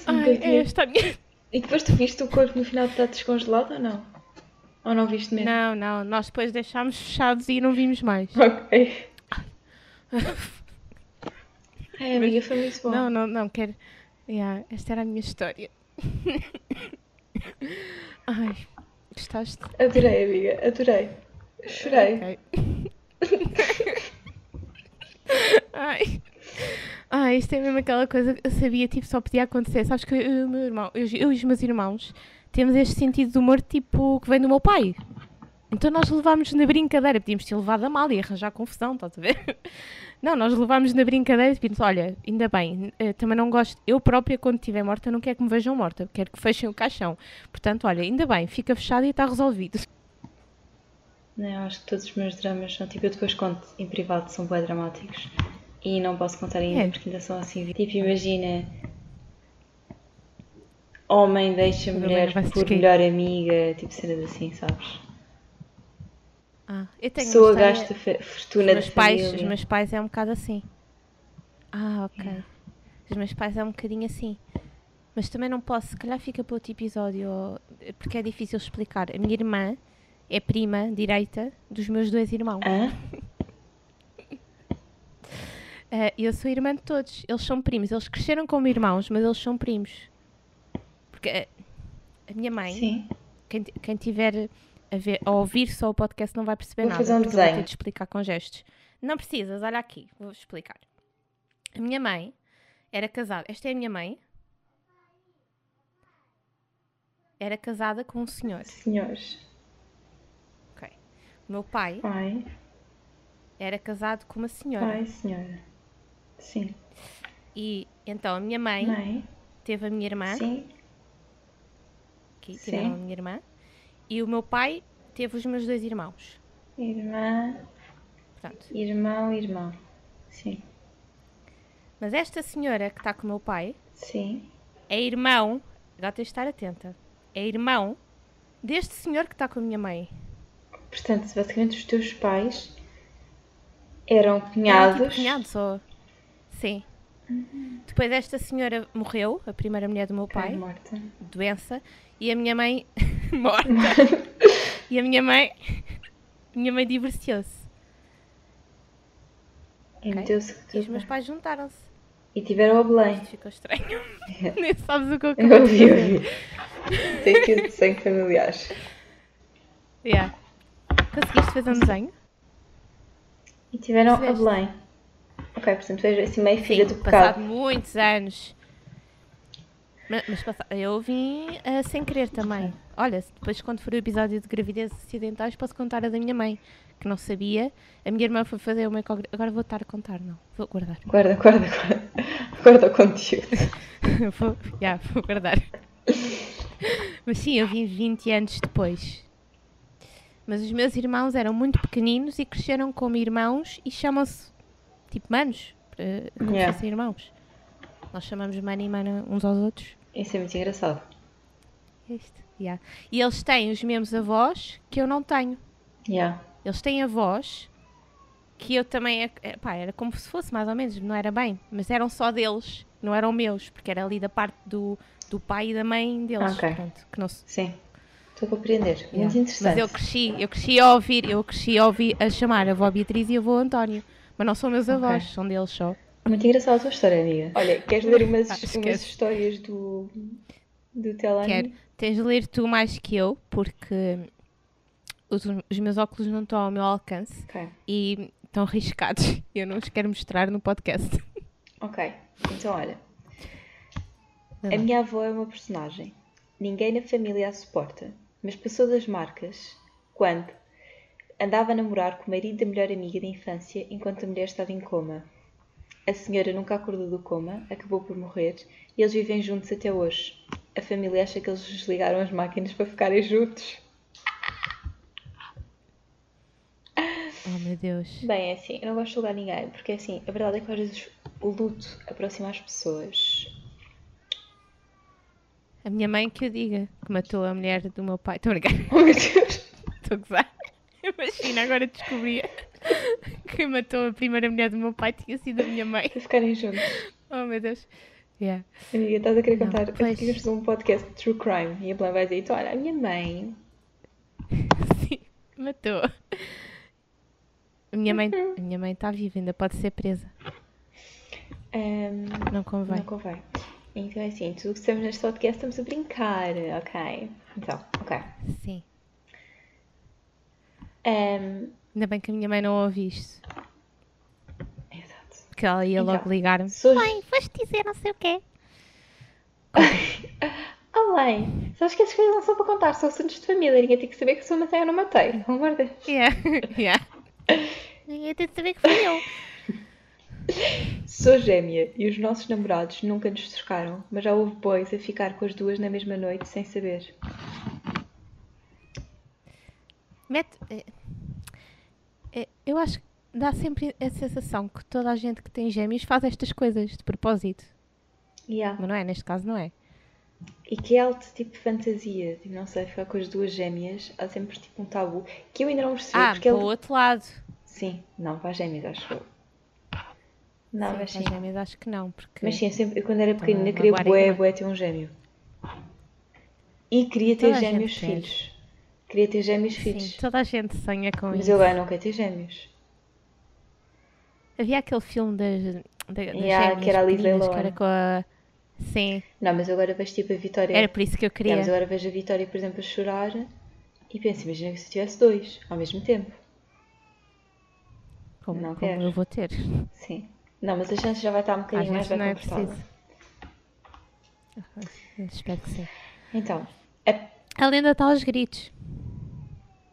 [0.06, 0.44] Ai, vi.
[0.44, 1.18] é esta a minha.
[1.52, 4.04] E depois tu viste o corpo no final estar descongelado ou não?
[4.84, 5.50] Ou não viste mesmo?
[5.50, 8.28] Não, não, nós depois deixámos fechados e não vimos mais.
[8.36, 9.06] Ok.
[12.00, 12.90] Ai, amiga, foi muito bom.
[12.90, 13.74] Não, não, não, quero.
[14.28, 15.70] Yeah, esta era a minha história.
[18.26, 18.56] Ai,
[19.14, 19.62] gostaste?
[19.78, 21.08] Adorei, amiga, adorei.
[21.66, 22.14] Chorei.
[22.14, 22.38] Ok.
[25.72, 26.22] Ai.
[27.10, 29.86] Ai, isto é mesmo aquela coisa que eu sabia, tipo, só podia acontecer.
[29.86, 32.14] Sabes que eu, meu irmão, eu, eu e os meus irmãos
[32.52, 34.94] temos este sentido de humor, tipo, que vem do meu pai.
[35.70, 39.20] Então nós levámos na brincadeira, podíamos ter levado a mal e arranjar confusão, estás a
[39.20, 39.58] ver?
[40.20, 44.00] Não, nós levámos na brincadeira e pensamos, olha, ainda bem, eh, também não gosto, eu
[44.00, 47.16] própria quando estiver morta não quero que me vejam morta, quero que fechem o caixão.
[47.52, 49.78] Portanto, olha, ainda bem, fica fechado e está resolvido.
[51.36, 54.28] Não, eu acho que todos os meus dramas são tipo, eu depois conto em privado,
[54.30, 55.28] são bem dramáticos.
[55.84, 56.88] E não posso contar ainda É.
[56.88, 57.64] porque ainda são assim.
[57.72, 58.66] Tipo, imagina.
[61.08, 64.98] Homem deixa mulher por melhor amiga, tipo cenas assim, sabes?
[66.70, 69.36] Ah, eu tenho Pessoa história- gasta fortuna meus, de pais, família.
[69.42, 70.62] os meus pais é um bocado assim.
[71.72, 72.44] Ah, ok.
[73.10, 74.36] Os meus pais é um bocadinho assim.
[75.16, 77.28] Mas também não posso, se calhar fica para outro episódio,
[77.98, 79.08] porque é difícil explicar.
[79.14, 79.76] A minha irmã
[80.28, 82.60] é prima direita dos meus dois irmãos.
[82.64, 82.92] Ah,
[86.18, 87.24] eu sou irmã de todos.
[87.26, 87.90] Eles são primos.
[87.90, 89.90] Eles cresceram como irmãos, mas eles são primos.
[91.10, 91.46] Porque ah,
[92.30, 93.08] a minha mãe,
[93.48, 94.48] quem, quem tiver
[94.90, 96.98] a, ver, a ouvir só o podcast não vai perceber Vou nada.
[97.04, 97.62] fazer um eu vou ter desenho.
[97.64, 98.64] de explicar com gestos.
[99.00, 100.76] Não precisas, olha aqui, vou explicar.
[101.76, 102.32] A minha mãe
[102.90, 103.44] era casada.
[103.48, 104.18] Esta é a minha mãe.
[107.38, 108.64] Era casada com um senhor.
[108.64, 109.38] Senhores.
[110.76, 110.88] Ok.
[111.48, 112.44] O meu pai Pai.
[113.58, 114.86] era casado com uma senhora.
[114.86, 115.60] Pai, senhora.
[116.38, 116.74] Sim.
[117.54, 119.28] E então a minha mãe Mãe.
[119.62, 120.34] teve a minha irmã.
[120.36, 120.68] Sim.
[122.38, 122.64] Aqui Sim.
[122.70, 123.40] tiveram a minha irmã.
[124.08, 124.82] E o meu pai
[125.14, 126.40] teve os meus dois irmãos.
[126.76, 127.56] Irmã.
[128.40, 129.72] Portanto, Irmão, irmão.
[130.30, 130.62] Sim.
[132.00, 134.48] mas esta senhora que está com o meu pai Sim.
[134.88, 135.60] é irmão
[135.96, 136.94] agora tens de estar atenta.
[137.34, 137.96] É irmão
[138.62, 140.08] deste senhor que está com a minha mãe.
[140.90, 142.76] Portanto, basicamente os teus pais
[144.06, 145.14] eram Era tipo cunhados.
[145.16, 145.80] cunhados ou...
[146.50, 146.82] Sim.
[147.86, 151.00] Depois esta senhora morreu, a primeira mulher do meu pai, morta.
[151.20, 151.82] doença,
[152.20, 152.86] e a minha mãe
[153.36, 153.68] morta.
[154.90, 155.52] e a minha mãe,
[156.54, 157.66] minha mãe divorciou-se.
[160.02, 160.14] E Ok.
[160.14, 161.08] meteu-se com o E os meus pai.
[161.18, 161.88] pais juntaram-se.
[162.34, 163.14] E tiveram o Belém.
[163.14, 164.00] Isto ficou estranho.
[164.60, 166.14] Nem sabes o que eu Eu acabei de ouvi, fazer.
[166.14, 167.24] ouvi.
[167.24, 168.72] Tem que de sangue familiares.
[170.04, 170.34] Yeah.
[171.12, 172.12] Conseguiste fazer um desenho?
[173.72, 174.16] E tiveram a.
[174.18, 174.68] Belém.
[175.56, 177.40] Ok, portanto, vejo assim meio filha do passado pecado.
[177.40, 178.54] muitos anos.
[180.08, 182.72] Mas, mas eu vim ah, sem querer também.
[182.96, 186.58] Olha, depois quando for o episódio de gravidez acidentais posso contar a da minha mãe,
[186.98, 187.70] que não sabia.
[188.04, 189.30] A minha irmã foi fazer uma ecografia.
[189.32, 190.38] Agora vou estar a contar, não.
[190.56, 190.98] Vou guardar.
[191.06, 192.02] Guarda, guarda, guarda.
[192.62, 193.46] Guarda o conteúdo.
[194.38, 195.58] vou, yeah, vou guardar.
[197.26, 199.24] Mas sim, eu vim 20 anos depois.
[200.46, 204.50] Mas os meus irmãos eram muito pequeninos e cresceram como irmãos e chamam-se
[205.10, 206.72] tipo manos, eh, como Yeah.
[206.72, 207.32] se fossem irmãos.
[208.12, 209.97] Nós chamamos mano e mana uns aos outros.
[210.20, 211.00] Isso é muito engraçado.
[212.08, 212.80] Isto, yeah.
[213.12, 215.56] E eles têm os mesmos avós que eu não tenho.
[216.08, 216.40] Yeah.
[216.64, 217.68] Eles têm avós
[218.56, 219.24] que eu também.
[219.24, 221.58] é- é, pá, era como se fosse, mais ou menos, não era bem.
[221.70, 224.98] Mas eram só deles, não eram meus, porque era ali da parte do,
[225.30, 226.56] do pai e da mãe deles.
[226.56, 226.74] Ok.
[226.74, 227.74] Pronto, que não se- Sim.
[228.34, 228.96] Estou a compreender.
[229.12, 229.18] yeah.
[229.18, 229.62] Muito interessante.
[229.64, 232.90] Mas eu cresci, eu cresci a ouvir, eu cresci a ouvir a chamar a avó
[232.90, 234.02] Beatriz e a avô António.
[234.36, 235.94] Mas não são meus avós, são deles só.
[236.28, 237.52] Muito engraçada a tua história, amiga.
[237.54, 240.08] Olha, queres ler umas, umas histórias do,
[240.94, 241.48] do Telani?
[241.48, 241.72] Quero.
[241.96, 244.18] Tens de ler tu mais que eu, porque
[245.30, 247.68] os, os meus óculos não estão ao meu alcance Ok.
[247.86, 249.40] e estão riscados.
[249.54, 251.08] Eu não os quero mostrar no podcast.
[251.80, 252.12] Ok.
[252.52, 252.98] Então, olha.
[254.62, 256.12] A minha avó é uma personagem.
[256.60, 258.12] Ninguém na família a suporta,
[258.42, 259.76] mas passou das marcas
[260.14, 260.48] quando
[261.40, 264.72] andava a namorar com o marido da melhor amiga da infância enquanto a mulher estava
[264.72, 265.24] em coma.
[266.08, 268.56] A senhora nunca acordou do coma, acabou por morrer
[268.96, 270.42] e eles vivem juntos até hoje.
[270.74, 273.76] A família acha que eles desligaram as máquinas para ficarem juntos.
[276.96, 278.08] Oh meu Deus.
[278.24, 280.72] Bem, é assim, eu não gosto de julgar ninguém, porque assim, a verdade é que
[280.72, 281.10] às vezes
[281.42, 283.46] o luto aproxima as pessoas.
[285.84, 288.36] A minha mãe que eu diga que matou a mulher do meu pai.
[288.36, 289.72] Estou a brincar, Oh meu Deus!
[290.02, 290.54] estou a gozar.
[291.04, 292.48] Imagina, agora descobria
[293.56, 296.08] que matou a primeira mulher do meu pai tinha sido a minha mãe.
[296.08, 296.80] Para ficarem juntos.
[297.30, 297.86] Oh meu Deus.
[298.40, 298.64] Yeah.
[298.94, 299.92] Amiga, estás a querer Não, contar?
[299.92, 300.10] pois.
[300.12, 302.70] Eu queria fazer um podcast de true crime e a Blan vai dizer: então, olha,
[302.72, 303.56] a minha mãe.
[305.08, 305.18] Sim,
[305.56, 306.02] matou.
[307.90, 310.30] A minha mãe a minha mãe está viva, ainda pode ser presa.
[311.72, 312.96] ehm, Não convém.
[312.98, 313.42] não convém.
[313.94, 317.30] Então é assim, tudo que estamos neste podcast estamos a brincar, ok?
[317.56, 318.18] Então, ok.
[318.62, 318.82] Sim.
[321.04, 323.42] Ehm, Ainda bem que a minha mãe não ouve isto.
[324.92, 325.36] exato.
[325.48, 326.70] Porque ela ia Então, logo ligar-me.
[326.70, 326.94] Sou...
[326.94, 328.40] Mãe, foste dizer não sei o quê.
[330.92, 333.80] Além, sabes que essas coisas não são para contar, são assuntos de família.
[333.80, 335.40] Ninguém tem que saber que sou matei ou não matei.
[335.40, 335.90] Pelo amor de Deus.
[336.06, 336.36] Yeah.
[336.78, 337.04] yeah.
[338.06, 339.20] Ninguém tem de saber que fui eu.
[341.04, 345.36] Sou gêmea e os nossos namorados nunca nos trocaram, mas já houve boys a ficar
[345.36, 347.12] com as duas na mesma noite sem saber.
[350.28, 350.56] Mete.
[352.32, 355.70] É, é, eu acho que dá sempre a sensação que toda a gente que tem
[355.70, 357.64] gêmeos faz estas coisas de propósito.
[358.48, 358.76] Yeah.
[358.80, 359.70] Mas não é, neste caso não é.
[360.70, 364.12] E que é alto tipo de fantasia, tipo, não sei, ficar com as duas gêmeas,
[364.18, 366.64] há sempre tipo um tabu, que eu ainda não percebi, Ah, porque para ele...
[366.64, 367.24] o outro lado.
[367.64, 369.22] Sim, não, para as gêmeas, acho eu.
[370.72, 371.28] Não, Sim, mas para sim.
[371.28, 374.04] gêmeos acho que não, porque Mas sim, eu, sempre, eu quando era pequenina queria bué,
[374.04, 374.32] também.
[374.34, 375.10] bué ter um gêmeo.
[376.90, 378.57] E queria ter Toda gêmeos filhos.
[379.08, 380.16] Queria ter gêmeos sim, filhos.
[380.16, 381.50] toda a gente sonha com Mas isso.
[381.50, 382.68] eu agora não quero ter gêmeos.
[384.58, 387.70] Havia aquele filme das, da- das Yeah, gêmeas que era a Liz pequeninas, que era
[387.72, 388.24] com a...
[388.92, 390.76] Sim, Não, mas eu agora vejo tipo a Vitória.
[390.76, 391.56] era por isso que eu queria.
[391.56, 393.32] mas agora vejo a Vitória, por exemplo, a chorar
[394.12, 396.30] e penso, imagina que se eu tivesse dois ao mesmo tempo.
[398.44, 399.02] Como, não como quero.
[399.02, 399.50] eu vou ter.
[399.94, 400.28] Sim.
[400.62, 402.72] Não, mas a chance já vai estar um bocadinho mais bem não é preciso.
[405.32, 405.88] Espero que sim.
[406.34, 406.66] Então,
[407.06, 407.10] a
[407.58, 408.70] Ela ainda está aos gritos.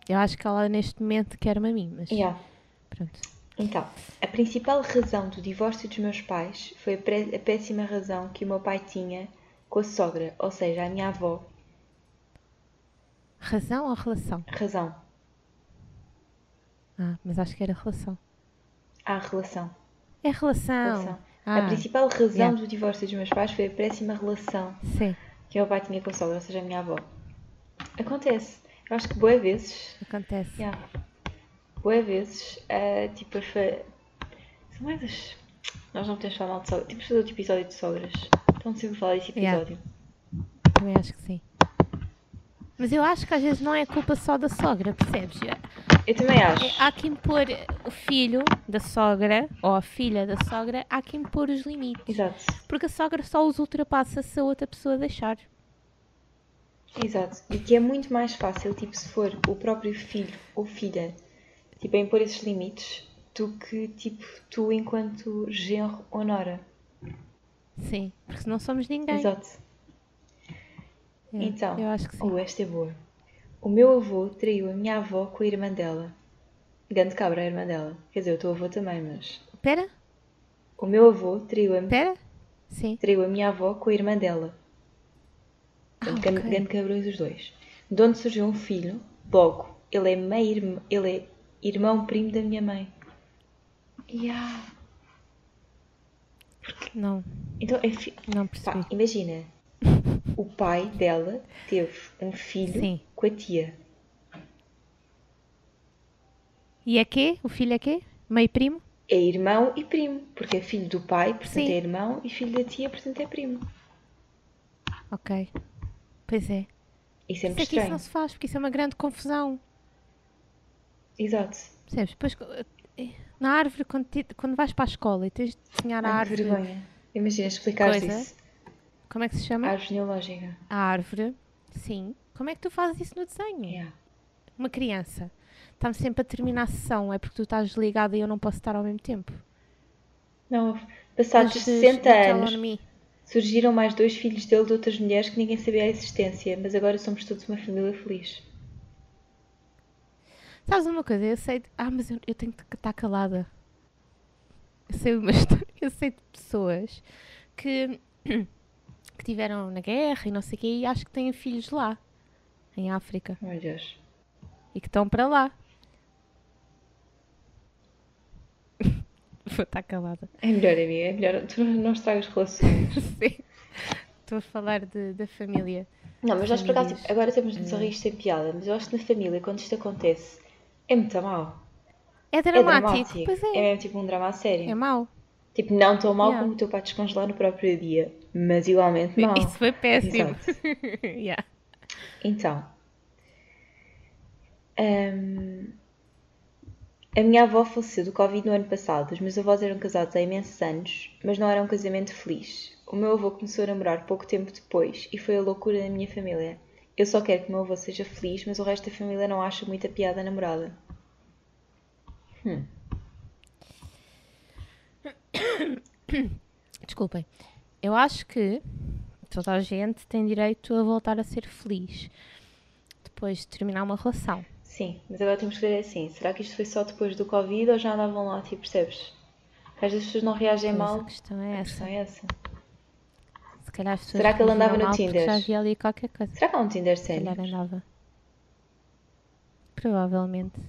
[0.07, 2.39] Eu acho que ela neste momento quer-me a mim, mas Yeah.
[2.89, 3.19] pronto.
[3.57, 3.87] Então,
[4.21, 8.59] a principal razão do divórcio dos meus pais foi a, péssima razão que o meu
[8.59, 9.27] pai tinha
[9.69, 11.43] com a sogra, ou seja, a minha avó.
[13.39, 14.43] Razão ou relação?
[14.47, 14.95] Razão.
[16.99, 18.17] Ah, mas acho que era relação.
[19.05, 19.69] Há relação.
[20.23, 20.75] É relação.
[20.75, 21.19] relação.
[21.45, 22.57] Ah, a principal razão yeah.
[22.59, 25.15] do divórcio dos meus pais foi a péssima relação sim.
[25.49, 26.97] que o meu pai tinha com a sogra, ou seja, a minha avó.
[27.99, 28.64] Acontece.
[28.89, 29.95] Eu acho que boas vezes.
[30.07, 30.61] Acontece.
[30.61, 30.77] Yeah.
[31.81, 33.59] Boas vezes, ah, tipo, as fa...
[34.77, 35.35] são mais as.
[35.93, 36.87] Nós não podemos falar mal de sogras.
[36.87, 38.13] Tipo, fazer outro episódio de sogras.
[38.55, 39.61] Estão sempre a falar desse Yeah.
[39.61, 39.79] episódio.
[40.73, 41.41] Também acho que sim.
[42.77, 45.39] Mas eu acho que às vezes não é culpa só da sogra, percebes?
[46.05, 46.65] Eu também acho.
[46.77, 47.45] Há que impor
[47.85, 52.03] o filho da sogra ou a filha da sogra, há que impor os limites.
[52.07, 52.43] Exato.
[52.67, 55.37] Porque a sogra só os ultrapassa se a outra pessoa deixar.
[57.03, 57.43] Exato.
[57.49, 61.13] E que é muito mais fácil, tipo, se for o próprio filho ou filha,
[61.79, 66.59] tipo, a impor esses limites, do que, tipo, tu enquanto genro ou nora.
[67.77, 69.19] Sim, porque não somos ninguém.
[69.19, 69.59] Exato.
[71.33, 72.23] É, Então, Eu acho que sim.
[72.23, 72.95] oh, esta é boa.
[73.61, 76.13] O meu avô traiu a minha avó com a irmã dela.
[76.89, 77.97] Grande cabra, a irmã dela.
[78.11, 79.41] Quer dizer, o teu avô também, mas...
[79.53, 79.89] Espera,
[80.77, 82.13] O meu avô traiu a, espera.
[82.69, 82.95] Sim.
[82.95, 84.55] traiu a minha avó com a irmã dela.
[86.05, 86.49] Ah, Portanto, grande, ok.
[86.49, 87.53] grande cabrões os dois.
[87.91, 91.27] De onde surgiu um filho, logo, ele é meio irmão, ele é
[91.61, 92.87] irmão primo da minha mãe.
[94.09, 94.61] Yeah.
[96.93, 97.23] Não,
[97.59, 98.13] Então, é fi...
[98.25, 99.43] não Pá, imagina,
[100.37, 103.01] o pai dela teve um filho Sim.
[103.15, 103.75] com a tia.
[106.85, 107.37] E é quê?
[107.43, 108.01] O filho é quê?
[108.29, 108.81] Meio primo?
[109.09, 111.71] É irmão e primo, porque é filho do pai, portanto Sim.
[111.71, 113.59] é irmão, e filho da tia, portanto é primo.
[115.11, 115.49] Ok.
[116.27, 116.65] Pois é.
[117.27, 117.89] Isso é Isso muito é que isso estranho.
[117.91, 119.59] não se faz, porque isso é uma grande confusão.
[121.17, 121.57] Exato.
[121.85, 122.11] Percebes?
[122.11, 122.37] Depois,
[122.97, 123.09] eh,
[123.39, 126.43] na árvore, quando, ti- quando vais para a escola e tens de desenhar a árvore,
[126.43, 126.83] vergonha.
[127.13, 128.35] Imagina explicar isso.
[129.09, 129.67] como é que se chama?
[129.69, 130.57] Árvore genealógica.
[130.69, 131.33] A árvore,
[131.71, 132.15] sim.
[132.35, 133.63] Como é que tu fazes isso no desenho?
[133.65, 133.93] Yeah.
[134.57, 135.31] Uma criança
[135.73, 138.57] está-me sempre a terminar a sessão, é porque tu estás desligada e eu não posso
[138.57, 139.31] estar ao mesmo tempo.
[140.49, 140.77] Não,
[141.15, 142.51] passados Antes 60 de tell anos.
[143.25, 146.97] Surgiram mais dois filhos dele de outras mulheres que ninguém sabia a existência, mas agora
[146.97, 148.41] somos todos uma família feliz.
[150.67, 151.23] Sabes uma coisa?
[151.25, 151.59] Eu sei.
[151.59, 153.45] de- Ah, mas eu, eu tenho que estar calada.
[154.89, 155.67] Eu sei uma história.
[155.79, 157.03] Eu sei de pessoas
[157.55, 161.69] que, que tiveram na guerra e não sei o quê e acho que têm filhos
[161.69, 161.97] lá,
[162.75, 163.97] em África, Deus.
[164.73, 165.51] e que estão para lá.
[169.45, 170.27] Vou estar calada.
[170.41, 171.41] É melhor, amiga, é melhor.
[171.47, 172.93] Tu não estragas relações.
[173.19, 173.37] Sim.
[174.21, 175.85] Estou a falar de, da família.
[176.23, 178.89] Não, mas nós por acaso, agora temos de nos rir sem piada, mas eu acho
[178.89, 180.39] que na família, quando isto acontece,
[180.87, 181.59] é muito mau.
[182.31, 182.81] É É dramático.
[182.81, 183.25] dramático.
[183.25, 183.61] Pois É é.
[183.61, 184.67] mesmo tipo um drama a sério.
[184.69, 185.07] É mau.
[185.53, 186.41] Tipo, não tão mau Yeah.
[186.43, 189.35] como o teu pai descongelar no próprio dia, mas igualmente mau.
[189.37, 190.35] Isso foi péssimo.
[191.03, 191.45] Yeah.
[192.23, 192.65] Então,
[194.79, 195.67] hum,
[197.15, 199.13] a minha avó faleceu do Covid no ano passado.
[199.13, 202.77] Os meus avós eram casados há imensos anos, mas não era um casamento feliz.
[202.85, 206.09] O meu avô começou a namorar pouco tempo depois e foi a loucura da minha
[206.09, 206.59] família.
[206.97, 209.41] Eu só quero que o meu avô seja feliz, mas o resto da família não
[209.41, 210.77] acha muita piada a namorada.
[212.45, 212.65] Hum.
[216.85, 217.25] Desculpem.
[217.81, 218.61] Eu acho que
[219.29, 222.09] toda a gente tem direito a voltar a ser feliz
[223.03, 224.45] depois de terminar uma relação.
[224.75, 227.71] Sim, mas agora temos que ver assim: será que isto foi só depois do Covid
[227.71, 229.13] ou já andavam lá, tipo, percebes?
[229.75, 230.99] Às vezes as pessoas não reagem Pois, mal.
[230.99, 232.27] a questão é A questão é essa.
[233.63, 235.25] Se calhar as pessoas Será que ele andava no Tinder?
[235.25, 236.33] Já havia ali qualquer coisa.
[236.35, 237.25] Será que há um Tinder Se sério?
[237.25, 237.83] calhar andava.
[239.75, 240.59] Provavelmente.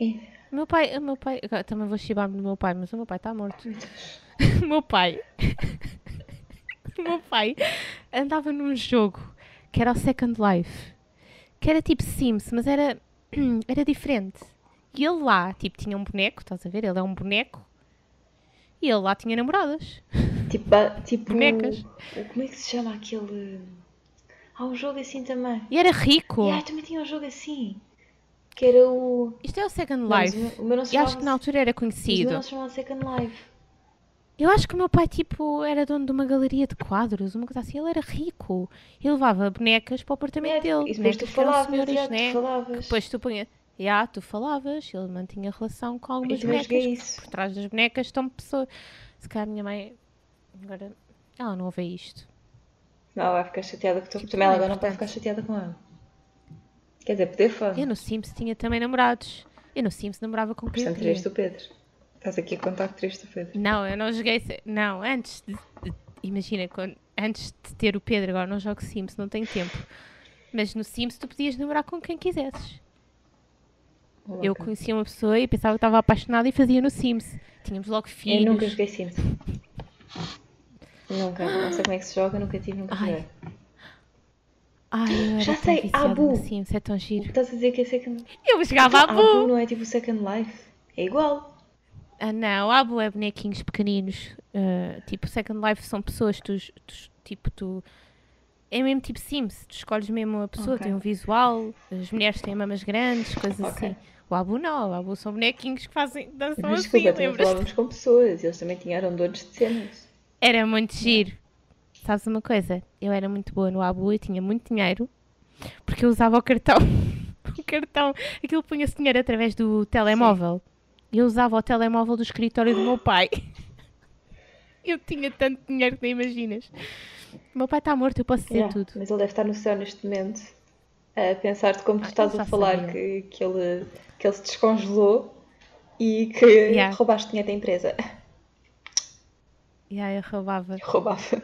[0.00, 0.20] Ih,
[0.52, 2.96] O meu pai, o meu pai, agora também vou chibar-me do meu pai, mas o
[2.96, 3.68] meu pai está morto.
[4.62, 5.18] O meu pai,
[6.98, 7.56] o meu pai
[8.12, 9.18] andava num jogo
[9.72, 10.92] que era o Second Life,
[11.66, 12.96] que era tipo Sims, mas era,
[13.66, 14.38] era diferente.
[14.96, 16.84] E ele lá, tipo, tinha um boneco, estás a ver?
[16.84, 17.60] Ele é um boneco.
[18.80, 20.00] E ele lá tinha namoradas.
[20.48, 20.70] Tipo,
[21.04, 21.84] tipo Bonecas.
[22.32, 23.60] Como é que se chama aquele.
[24.56, 25.60] Há um jogo assim também.
[25.68, 26.46] E era rico.
[26.46, 27.74] E ai, também tinha um jogo assim.
[28.54, 29.32] Que era o.
[29.42, 30.36] Isto é o Second Não, Life.
[30.36, 31.92] o meu- o meu não se E acho que na altura era mas o meu
[31.92, 32.30] conhecido.
[32.30, 33.44] não se chamava Second Life.
[34.38, 37.46] Eu acho que o meu pai, tipo, era dono de uma galeria de quadros, uma
[37.46, 37.78] coisa assim.
[37.78, 38.70] Ele era rico.
[39.02, 40.90] Ele levava bonecas para o apartamento Yeah, dele.
[40.92, 42.28] e depois tu que falavas, senhoras, yeah, né?
[42.32, 42.84] tu falavas.
[42.84, 43.48] Depois tu punha.
[43.78, 46.66] Já, tu falavas, ele mantinha relação com algumas Eu bonecas.
[46.66, 47.20] porque isso.
[47.22, 48.68] Por trás das bonecas estão pessoas.
[49.18, 49.94] Se calhar a minha mãe.
[50.62, 50.92] Agora.
[51.38, 52.26] Ela não ouve isto.
[53.14, 54.20] Não, vai ficar chateada com o teu.
[54.20, 55.76] Tipo, Também ela é agora não pode ficar chateada com ela.
[57.06, 57.72] Quer dizer, poder fã.
[57.76, 59.46] Eu no Sims tinha também namorados.
[59.74, 61.12] Eu no Sims namorava com quem Portanto, queria.
[61.12, 61.64] triste o Pedro.
[62.18, 63.58] Estás aqui a contar que triste Pedro.
[63.60, 64.42] Não, eu não joguei.
[64.64, 65.56] Não, antes de.
[66.22, 69.76] imagina, quando, antes de ter o Pedro, agora não jogo Sims, não tenho tempo.
[70.52, 72.80] Mas no Sims tu podias namorar com quem quisesses.
[74.28, 74.64] Eu Louca.
[74.64, 77.38] conhecia uma pessoa e pensava que estava apaixonada e fazia no Sims.
[77.62, 78.44] Tínhamos logo Eu filhos.
[78.44, 79.14] nunca joguei Sims.
[81.08, 83.24] Nunca, não sei como é que se joga, nunca tive, nunca joguei.
[84.90, 86.36] Ai, eu Já sei, Abu.
[86.36, 87.26] Sims, é tão giro.
[87.26, 89.46] Estás a dizer que é Second Eu jogava Abu Abu.
[89.48, 90.64] não é tipo Second Life?
[90.96, 91.55] É igual.
[92.18, 94.30] Ah, não, Abu é bonequinhos pequeninos.
[94.54, 97.82] ah, tipo, Second Life são pessoas, tu, tu- tipo, tu.
[98.70, 100.84] É mesmo tipo Sims, tu escolhes mesmo a pessoa, Ok.
[100.86, 103.88] tem um visual, as mulheres têm mamas grandes, coisas Ok.
[103.88, 103.96] assim.
[104.28, 107.46] O Abu não, o Abu são bonequinhos que fazem, dançam Mas assim, desculpa, lembras?
[107.46, 108.42] falávamos com pessoas.
[108.42, 110.08] Eles também tinham donos de cenas.
[110.40, 111.32] Era muito giro.
[112.04, 112.82] Sabes uma coisa?
[113.00, 115.08] Eu era muito boa no Abu e tinha muito dinheiro
[115.84, 116.76] porque eu usava o cartão.
[117.56, 120.60] o cartão, aquilo punha-se dinheiro através do telemóvel.
[120.66, 120.75] E
[121.18, 123.28] eu usava o telemóvel do escritório do meu pai.
[124.84, 126.70] eu tinha tanto dinheiro que nem imaginas.
[127.54, 128.92] O meu pai está morto, eu posso dizer Yeah, tudo.
[128.96, 130.40] Mas ele deve estar no céu neste momento
[131.16, 132.92] a pensar-te como tu Ah, estás eu a falar sabia.
[132.92, 133.86] que, que, ele,
[134.18, 135.34] que ele se descongelou
[135.98, 136.94] e que Yeah.
[136.94, 137.96] roubaste dinheiro da empresa.
[139.90, 140.76] Aí eu roubava.
[140.82, 141.42] Roubava.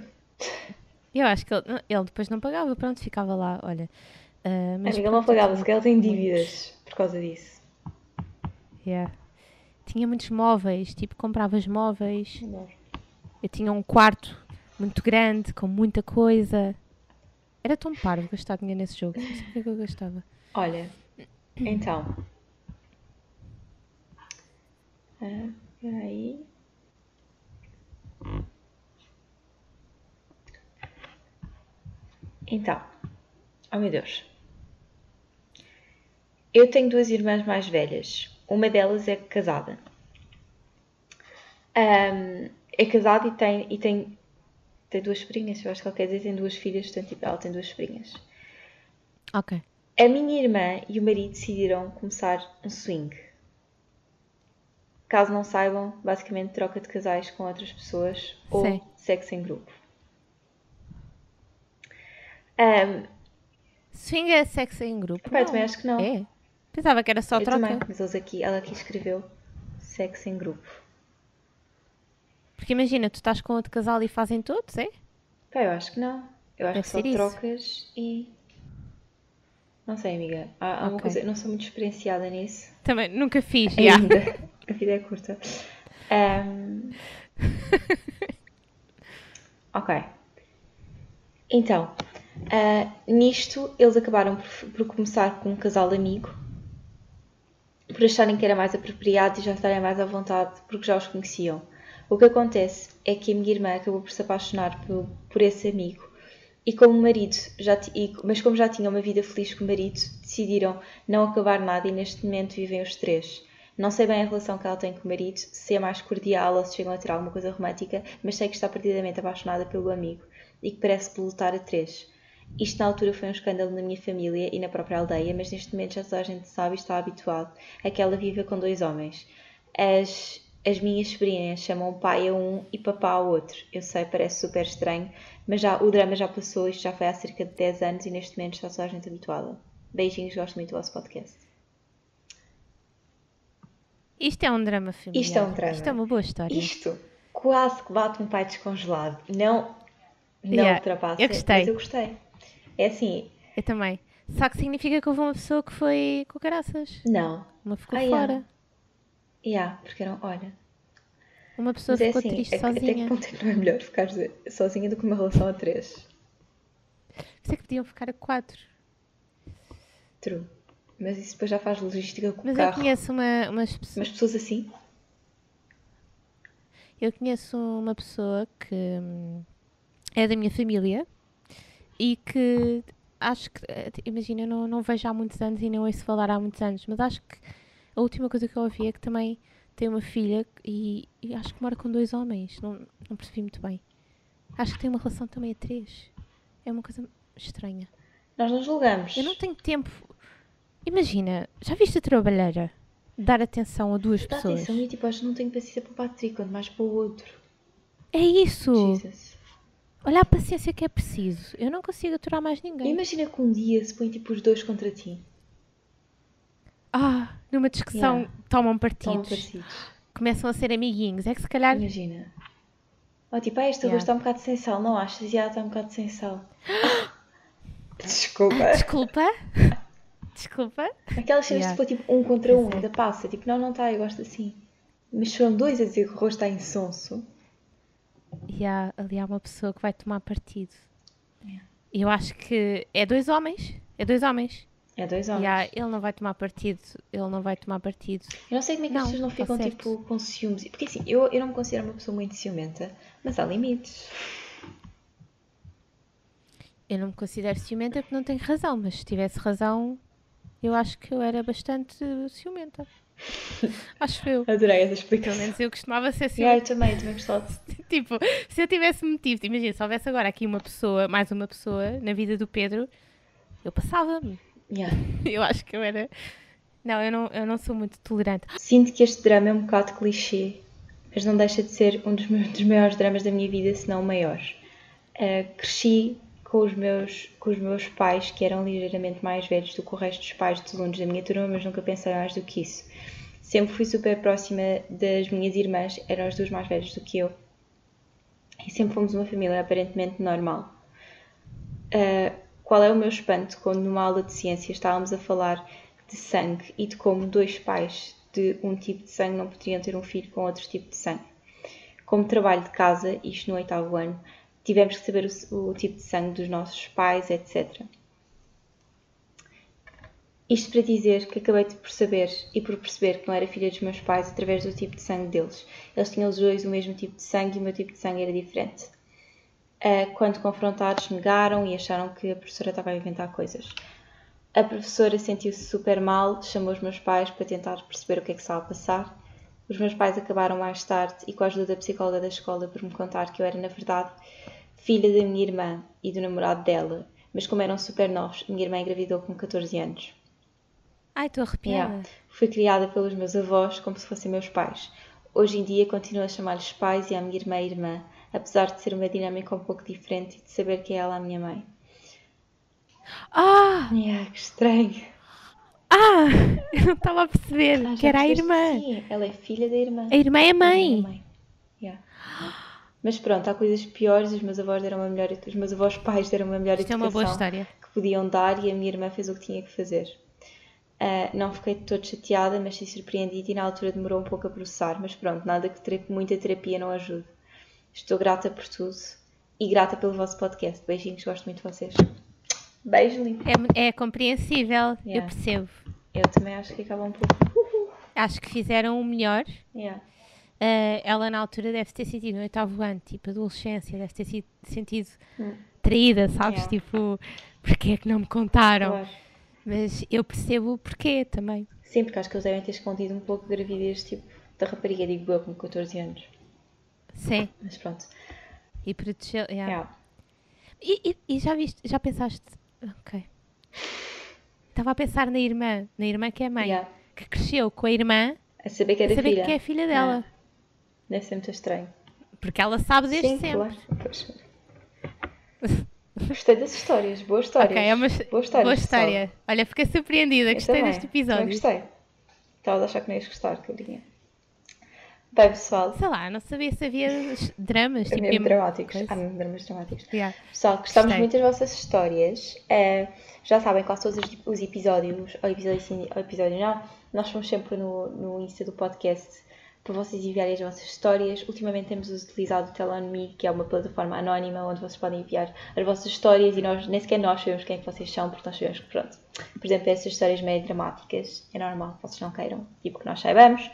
[1.14, 3.88] Eu acho que ele, ele depois não pagava, pronto, ficava lá, olha.
[4.44, 7.60] Ah, mas Amiga, ele não eu pagava, se calhar ele tem dívidas por causa disso.
[8.86, 9.10] Yeah.
[9.84, 12.40] Tinha muitos móveis, tipo, compravas móveis.
[13.42, 14.36] Eu tinha um quarto
[14.78, 16.74] muito grande, com muita coisa.
[17.62, 19.20] Era tão parvo gastar dinheiro nesse jogo.
[19.20, 20.24] Não sei porque é que eu gastava.
[20.54, 20.90] Olha,
[21.56, 22.16] então.
[25.20, 25.48] Ah,
[25.80, 26.46] Peraí.
[32.46, 32.80] Então.
[33.72, 34.24] Oh meu Deus.
[36.54, 38.31] Eu tenho duas irmãs mais velhas.
[38.48, 39.78] Uma delas é casada.
[41.74, 44.18] Ahm, é casada e tem, e tem,
[44.90, 45.64] tem duas sobrinhas.
[45.64, 48.14] Eu acho que ela quer dizer tem duas filhas, portanto, tipo, ela tem duas sobrinhas.
[49.34, 49.62] Ok.
[49.98, 53.16] A minha irmã e o marido decidiram começar um swing.
[55.08, 58.80] Caso não saibam, basicamente troca de casais com outras pessoas ou Sim.
[58.96, 59.70] sexo em grupo.
[62.58, 63.06] Ahm,
[63.92, 65.28] Swing é sexo em grupo?
[65.28, 65.44] eu Não.
[65.44, 66.00] também acho que não.
[66.00, 66.26] É?
[66.72, 67.60] Pensava que era só eu troca.
[67.60, 69.22] também, mas aqui, ela aqui escreveu
[69.78, 70.66] sexo em grupo.
[72.56, 74.88] Porque imagina, tu estás com outro casal e fazem todos, é?
[75.52, 76.28] Pá, eu acho que não.
[76.58, 77.16] Eu acho Deve que só isso.
[77.16, 78.28] trocas e.
[79.86, 80.48] Não sei, amiga.
[80.60, 81.00] Há, há uma Ok.
[81.02, 82.70] coisa, não sou muito experienciada nisso.
[82.84, 83.96] Também nunca fiz, já.
[83.96, 84.18] ainda.
[84.68, 85.36] A vida é curta.
[86.10, 86.92] Ahm,
[89.74, 90.04] ok.
[91.50, 91.90] Então,
[92.50, 96.30] ah, nisto eles acabaram por, por começar com um casal amigo,
[97.92, 101.06] por acharem que era mais apropriado e já estarem mais à vontade porque já os
[101.06, 101.62] conheciam.
[102.08, 105.68] O que acontece é que a minha irmã acabou por se apaixonar por, por esse
[105.68, 106.02] amigo
[106.66, 110.00] e como marido já e- mas como já tinham uma vida feliz com o marido,
[110.20, 113.42] decidiram não acabar nada e neste momento vivem os três.
[113.76, 116.54] Não sei bem a relação que ela tem com o marido, se é mais cordial
[116.56, 119.90] ou se chegam a ter alguma coisa romântica, mas sei que está perdidamente apaixonada pelo
[119.90, 120.22] amigo
[120.62, 122.06] e que parece lutar a três.
[122.58, 125.72] Isto na altura foi um escândalo na minha família e na própria aldeia, mas neste
[125.74, 128.82] momento já toda a gente sabe e está habituado a que ela viva com dois
[128.82, 129.26] homens.
[129.76, 133.56] As, as minhas sobrinhas chamam pai a um e papá ao outro.
[133.72, 135.10] Eu sei, parece super estranho,
[135.46, 138.10] mas já, o drama já passou, isto já foi há cerca de 10 anos e
[138.10, 139.58] neste momento está toda a gente habituada.
[139.92, 141.36] Beijinhos, gosto muito do vosso podcast.
[144.20, 145.22] Isto é um drama familiar.
[145.24, 145.72] Isto é um drama.
[145.72, 146.54] Isto é uma boa história.
[146.56, 146.98] Isto
[147.32, 149.18] quase que bate um pai descongelado.
[149.28, 149.74] Não,
[150.44, 151.22] não Yeah, ultrapassa.
[151.22, 151.58] eu gostei.
[151.58, 152.16] Mas eu gostei.
[152.78, 153.98] É assim, Eu também.
[154.30, 157.02] Só que significa que houve uma pessoa que foi com caraças.
[157.04, 157.46] não.
[157.64, 158.34] Uma ficou Ah, yeah.
[158.34, 158.44] fora.
[159.44, 160.52] Yeah, porque não, olha.
[161.56, 163.08] Uma pessoa Mas é ficou assim, triste a- até que sozinha.
[163.08, 164.08] ponto é que não é melhor ficar
[164.50, 166.08] sozinha do que uma relação a três?
[167.42, 168.58] Pensei que podiam ficar a quatro.
[170.20, 170.44] True.
[170.98, 172.74] Mas isso depois já faz logística com Mas o eu carro.
[172.74, 173.96] conheço uma, umas pessoas.
[173.96, 174.70] Mas pessoas assim?
[177.00, 179.42] Eu conheço uma pessoa que hum,
[180.14, 181.06] é da minha família
[182.02, 182.82] e que
[183.20, 186.28] acho que, eh, imagina, eu não, não vejo há muitos anos e não ouço falar
[186.32, 187.38] há muitos anos, mas acho que
[187.94, 189.38] a última coisa que eu ouvi é que também
[189.76, 193.60] tem uma filha e, e acho que mora com dois homens, não, não percebi muito
[193.62, 193.80] bem.
[194.58, 196.10] Acho que tem uma relação também a três.
[196.66, 197.86] É uma coisa estranha.
[198.36, 199.16] Nós não julgamos.
[199.16, 199.88] Eu não tenho tempo.
[200.84, 202.68] Imagina, já viste a trabalheira?
[203.16, 204.54] Dar atenção a duas Dá pessoas.
[204.62, 206.92] atenção e tipo, acho que não tenho paciência para o Patrick, quanto mais para o
[206.92, 207.32] outro.
[208.12, 208.74] É isso!
[208.96, 209.31] Jesus.
[210.04, 211.54] Olha a paciência que é preciso.
[211.58, 212.90] Eu não consigo aturar mais ninguém.
[212.90, 215.18] Imagina que um dia se põe tipo os dois contra ti.
[216.92, 218.32] Ah, numa discussão Yeah.
[218.48, 219.62] tomam Estão partidos.
[220.14, 221.26] Começam a ser amiguinhos.
[221.26, 221.76] É que se calhar.
[221.76, 222.32] Imagina.
[223.30, 223.90] Oh, tipo, ah, este Yeah.
[223.94, 225.30] arroz está um bocado sem sal, não achas?
[225.30, 226.44] Já está um bocado sem sal.
[227.98, 228.56] Desculpa.
[228.74, 229.32] Desculpa.
[230.34, 230.90] Desculpa.
[231.16, 231.70] Aquelas cenas Yeah.
[231.70, 233.28] se for tipo um contra um, ainda passa.
[233.28, 234.54] Tipo, não, não está, eu gosto assim.
[235.12, 237.24] Mas foram dois a dizer que o arroz está insonso.
[238.48, 240.74] E há, ali há uma pessoa que vai tomar partido.
[241.44, 241.66] Yeah.
[241.92, 243.74] Eu acho que é dois homens.
[243.98, 244.66] É dois homens.
[244.96, 245.46] É dois homens.
[245.46, 246.80] Há- ele não vai tomar partido.
[247.12, 248.26] Ele não vai tomar partido.
[248.50, 249.70] Eu não sei como é que Não, as pessoas não tá ficam certo.
[249.76, 250.68] tipo com ciúmes.
[250.68, 254.08] Porque assim, eu, eu não me considero uma pessoa muito ciumenta, mas há limites.
[256.88, 259.98] Eu não me considero ciumenta porque não tenho razão, mas se tivesse razão,
[260.62, 261.96] eu acho que eu era bastante
[262.28, 262.86] ciumenta.
[264.00, 264.44] Acho eu.
[264.46, 265.38] Adorei essa Pelo explicação.
[265.40, 266.72] menos eu costumava ser Yeah, ciumenta.
[266.72, 267.46] eu também, também gostava.
[267.88, 268.18] tipo,
[268.48, 272.12] se eu tivesse motivo, imagina, se houvesse agora aqui uma pessoa, mais uma pessoa na
[272.12, 272.88] vida do Pedro,
[273.64, 274.38] eu passava-me.
[274.74, 274.96] Yeah.
[275.24, 276.08] Eu acho que eu era.
[276.84, 278.46] Não, eu não, eu não sou muito tolerante.
[278.58, 280.54] Sinto que este drama é um bocado clichê,
[281.14, 283.86] mas não deixa de ser um dos, meus- dos maiores dramas da minha vida, se
[283.88, 284.40] não o maior.
[285.14, 286.16] Uh, cresci
[286.52, 289.96] com os, meus, com os meus pais, que eram ligeiramente mais velhos do que o
[289.96, 292.84] resto dos pais dos alunos da minha turma, mas nunca pensei mais do que isso.
[293.40, 297.32] Sempre fui super próxima das minhas irmãs, eram as duas mais velhas do que eu.
[298.66, 300.70] E sempre fomos uma família aparentemente normal.
[301.86, 305.66] Uh, qual é o meu espanto quando numa aula de ciência estávamos a falar
[306.06, 309.96] de sangue e de como dois pais de um tipo de sangue não poderiam ter
[309.96, 311.24] um filho com outro tipo de sangue.
[312.04, 314.20] Como trabalho de casa, isto no oitavo ano,
[314.64, 317.82] tivemos que saber o, o tipo de sangue dos nossos pais, etc.
[320.48, 323.80] Isto para dizer que acabei por saber e por perceber que não era filha dos
[323.80, 325.66] meus pais através do tipo de sangue deles.
[325.96, 328.22] Eles tinham os dois o mesmo tipo de sangue e o meu tipo de sangue
[328.22, 328.86] era diferente.
[329.80, 333.74] Ah, quando confrontados, negaram e acharam que a professora estava a inventar coisas.
[334.54, 338.34] A professora sentiu-se super mal, chamou os meus pais para tentar perceber o que é
[338.34, 339.21] que estava a passar.
[339.72, 342.82] Os meus pais acabaram mais tarde e com a ajuda da psicóloga da escola por
[342.82, 344.12] me contar que eu era, na verdade,
[344.76, 348.66] filha da minha irmã e do namorado dela, mas como eram super novos, a minha
[348.66, 350.14] irmã engravidou com 14 anos.
[351.14, 351.90] Ai, estou arrepiada.
[351.90, 352.08] Yeah.
[352.28, 354.92] Fui criada pelos meus avós como se fossem meus pais.
[355.32, 358.92] Hoje em dia continuo a chamar-lhes pais e à minha irmã irmã, apesar de ser
[358.92, 361.64] uma dinâmica um pouco diferente e de saber que é ela a minha mãe.
[363.32, 363.88] Ah!
[363.90, 365.11] Yeah, que estranho.
[365.94, 366.26] Ah!
[366.72, 368.78] Eu não estava a perceber Ah, que era a irmã.
[368.80, 370.08] Sim, ela é filha da irmã.
[370.10, 371.22] A irmã é A mãe.
[371.82, 372.00] Yeah.
[373.02, 374.32] Mas pronto, há coisas piores.
[374.32, 376.96] Os meus avós deram uma melhor, os meus avós pais deram uma melhor Isto é
[376.96, 377.66] uma educação boa história.
[377.82, 380.08] que podiam dar e a minha irmã fez o que tinha que fazer.
[380.98, 384.46] Ah, não fiquei de todo chateada, mas sim surpreendida e na altura demorou um pouco
[384.46, 384.98] a processar.
[385.00, 387.24] Mas pronto, nada que ter- muita terapia não ajude.
[387.92, 388.96] Estou grata por tudo
[389.60, 390.82] e grata pelo vosso podcast.
[390.86, 391.94] Beijinhos, gosto muito de vocês.
[392.84, 393.22] Beijo.
[393.74, 395.26] É, é compreensível, eu Yeah.
[395.26, 395.68] percebo.
[396.14, 397.92] Eu também acho que acaba um pouco.
[398.14, 399.44] Acho que fizeram o melhor.
[399.74, 400.00] Yeah.
[400.60, 404.44] Ah, ela na altura deve ter sentido no oitavo ano, tipo adolescência, deve ter sido,
[404.64, 405.08] sentido
[405.38, 405.54] Hum.
[405.80, 406.66] traída, sabes?
[406.66, 406.70] Yeah.
[406.70, 407.18] Tipo,
[407.62, 408.90] porquê é que não me contaram?
[408.90, 409.08] Claro.
[409.64, 411.66] Mas eu percebo o porquê também.
[411.82, 414.22] Sim, porque acho que eles devem ter escondido um pouco de gravidez, tipo,
[414.58, 416.22] da rapariga, digo eu, com 14 anos.
[417.14, 417.48] Sim.
[417.62, 418.04] Mas pronto.
[418.84, 419.46] E protegeu.
[419.48, 419.66] yeah.
[419.72, 419.96] Yeah.
[420.82, 422.42] E, e- e já viste, já pensaste.
[422.82, 423.24] Ok.
[424.70, 426.88] Estava a pensar na irmã, na irmã que é mãe, Yeah.
[427.14, 429.44] que cresceu com a irmã A saber que a era saber filha.
[429.44, 430.24] que é filha dela.
[431.08, 431.88] Deve ser muito estranho.
[432.40, 433.56] Porque ela sabe desde Sim, sempre.
[433.58, 433.76] claro.
[436.28, 437.70] Gostei das histórias, boas histórias.
[437.72, 438.64] Ok, é uma boa história.
[438.64, 439.32] boa história.
[439.48, 441.46] Olha, fiquei surpreendida, Eu gostei também, deste episódio.
[441.46, 441.82] gostei.
[442.58, 444.02] Estava a achar que não ias gostar, carinha.
[445.34, 447.08] Bem, pessoal, Sei lá, não sabia se havia
[447.56, 448.12] dramas.
[448.12, 448.92] é tipo, mesmo dramáticos.
[448.92, 449.12] coisa.
[449.12, 450.06] Há mesmo dramas dramáticos.
[450.12, 450.36] Yeah.
[450.50, 452.56] Pessoal, gostamos muito das vossas histórias.
[452.68, 453.08] Eh,
[453.42, 456.82] já sabem, quase todos os, os episódios, ou episódios sim, ou episódios não,
[457.14, 459.42] nós fomos sempre no, no Insta do podcast
[459.82, 461.48] para vocês enviarem as vossas histórias.
[461.48, 465.20] Ultimamente temos utilizado o Tell On Me, que é uma plataforma anónima onde vocês podem
[465.20, 468.28] enviar as vossas histórias e nós nem sequer nós sabemos quem é que vocês são,
[468.28, 469.18] porque nós sabemos que, pronto,
[469.58, 473.18] por exemplo, essas histórias meio dramáticas, é normal que vocês não queiram, tipo que nós
[473.18, 473.68] saibamos.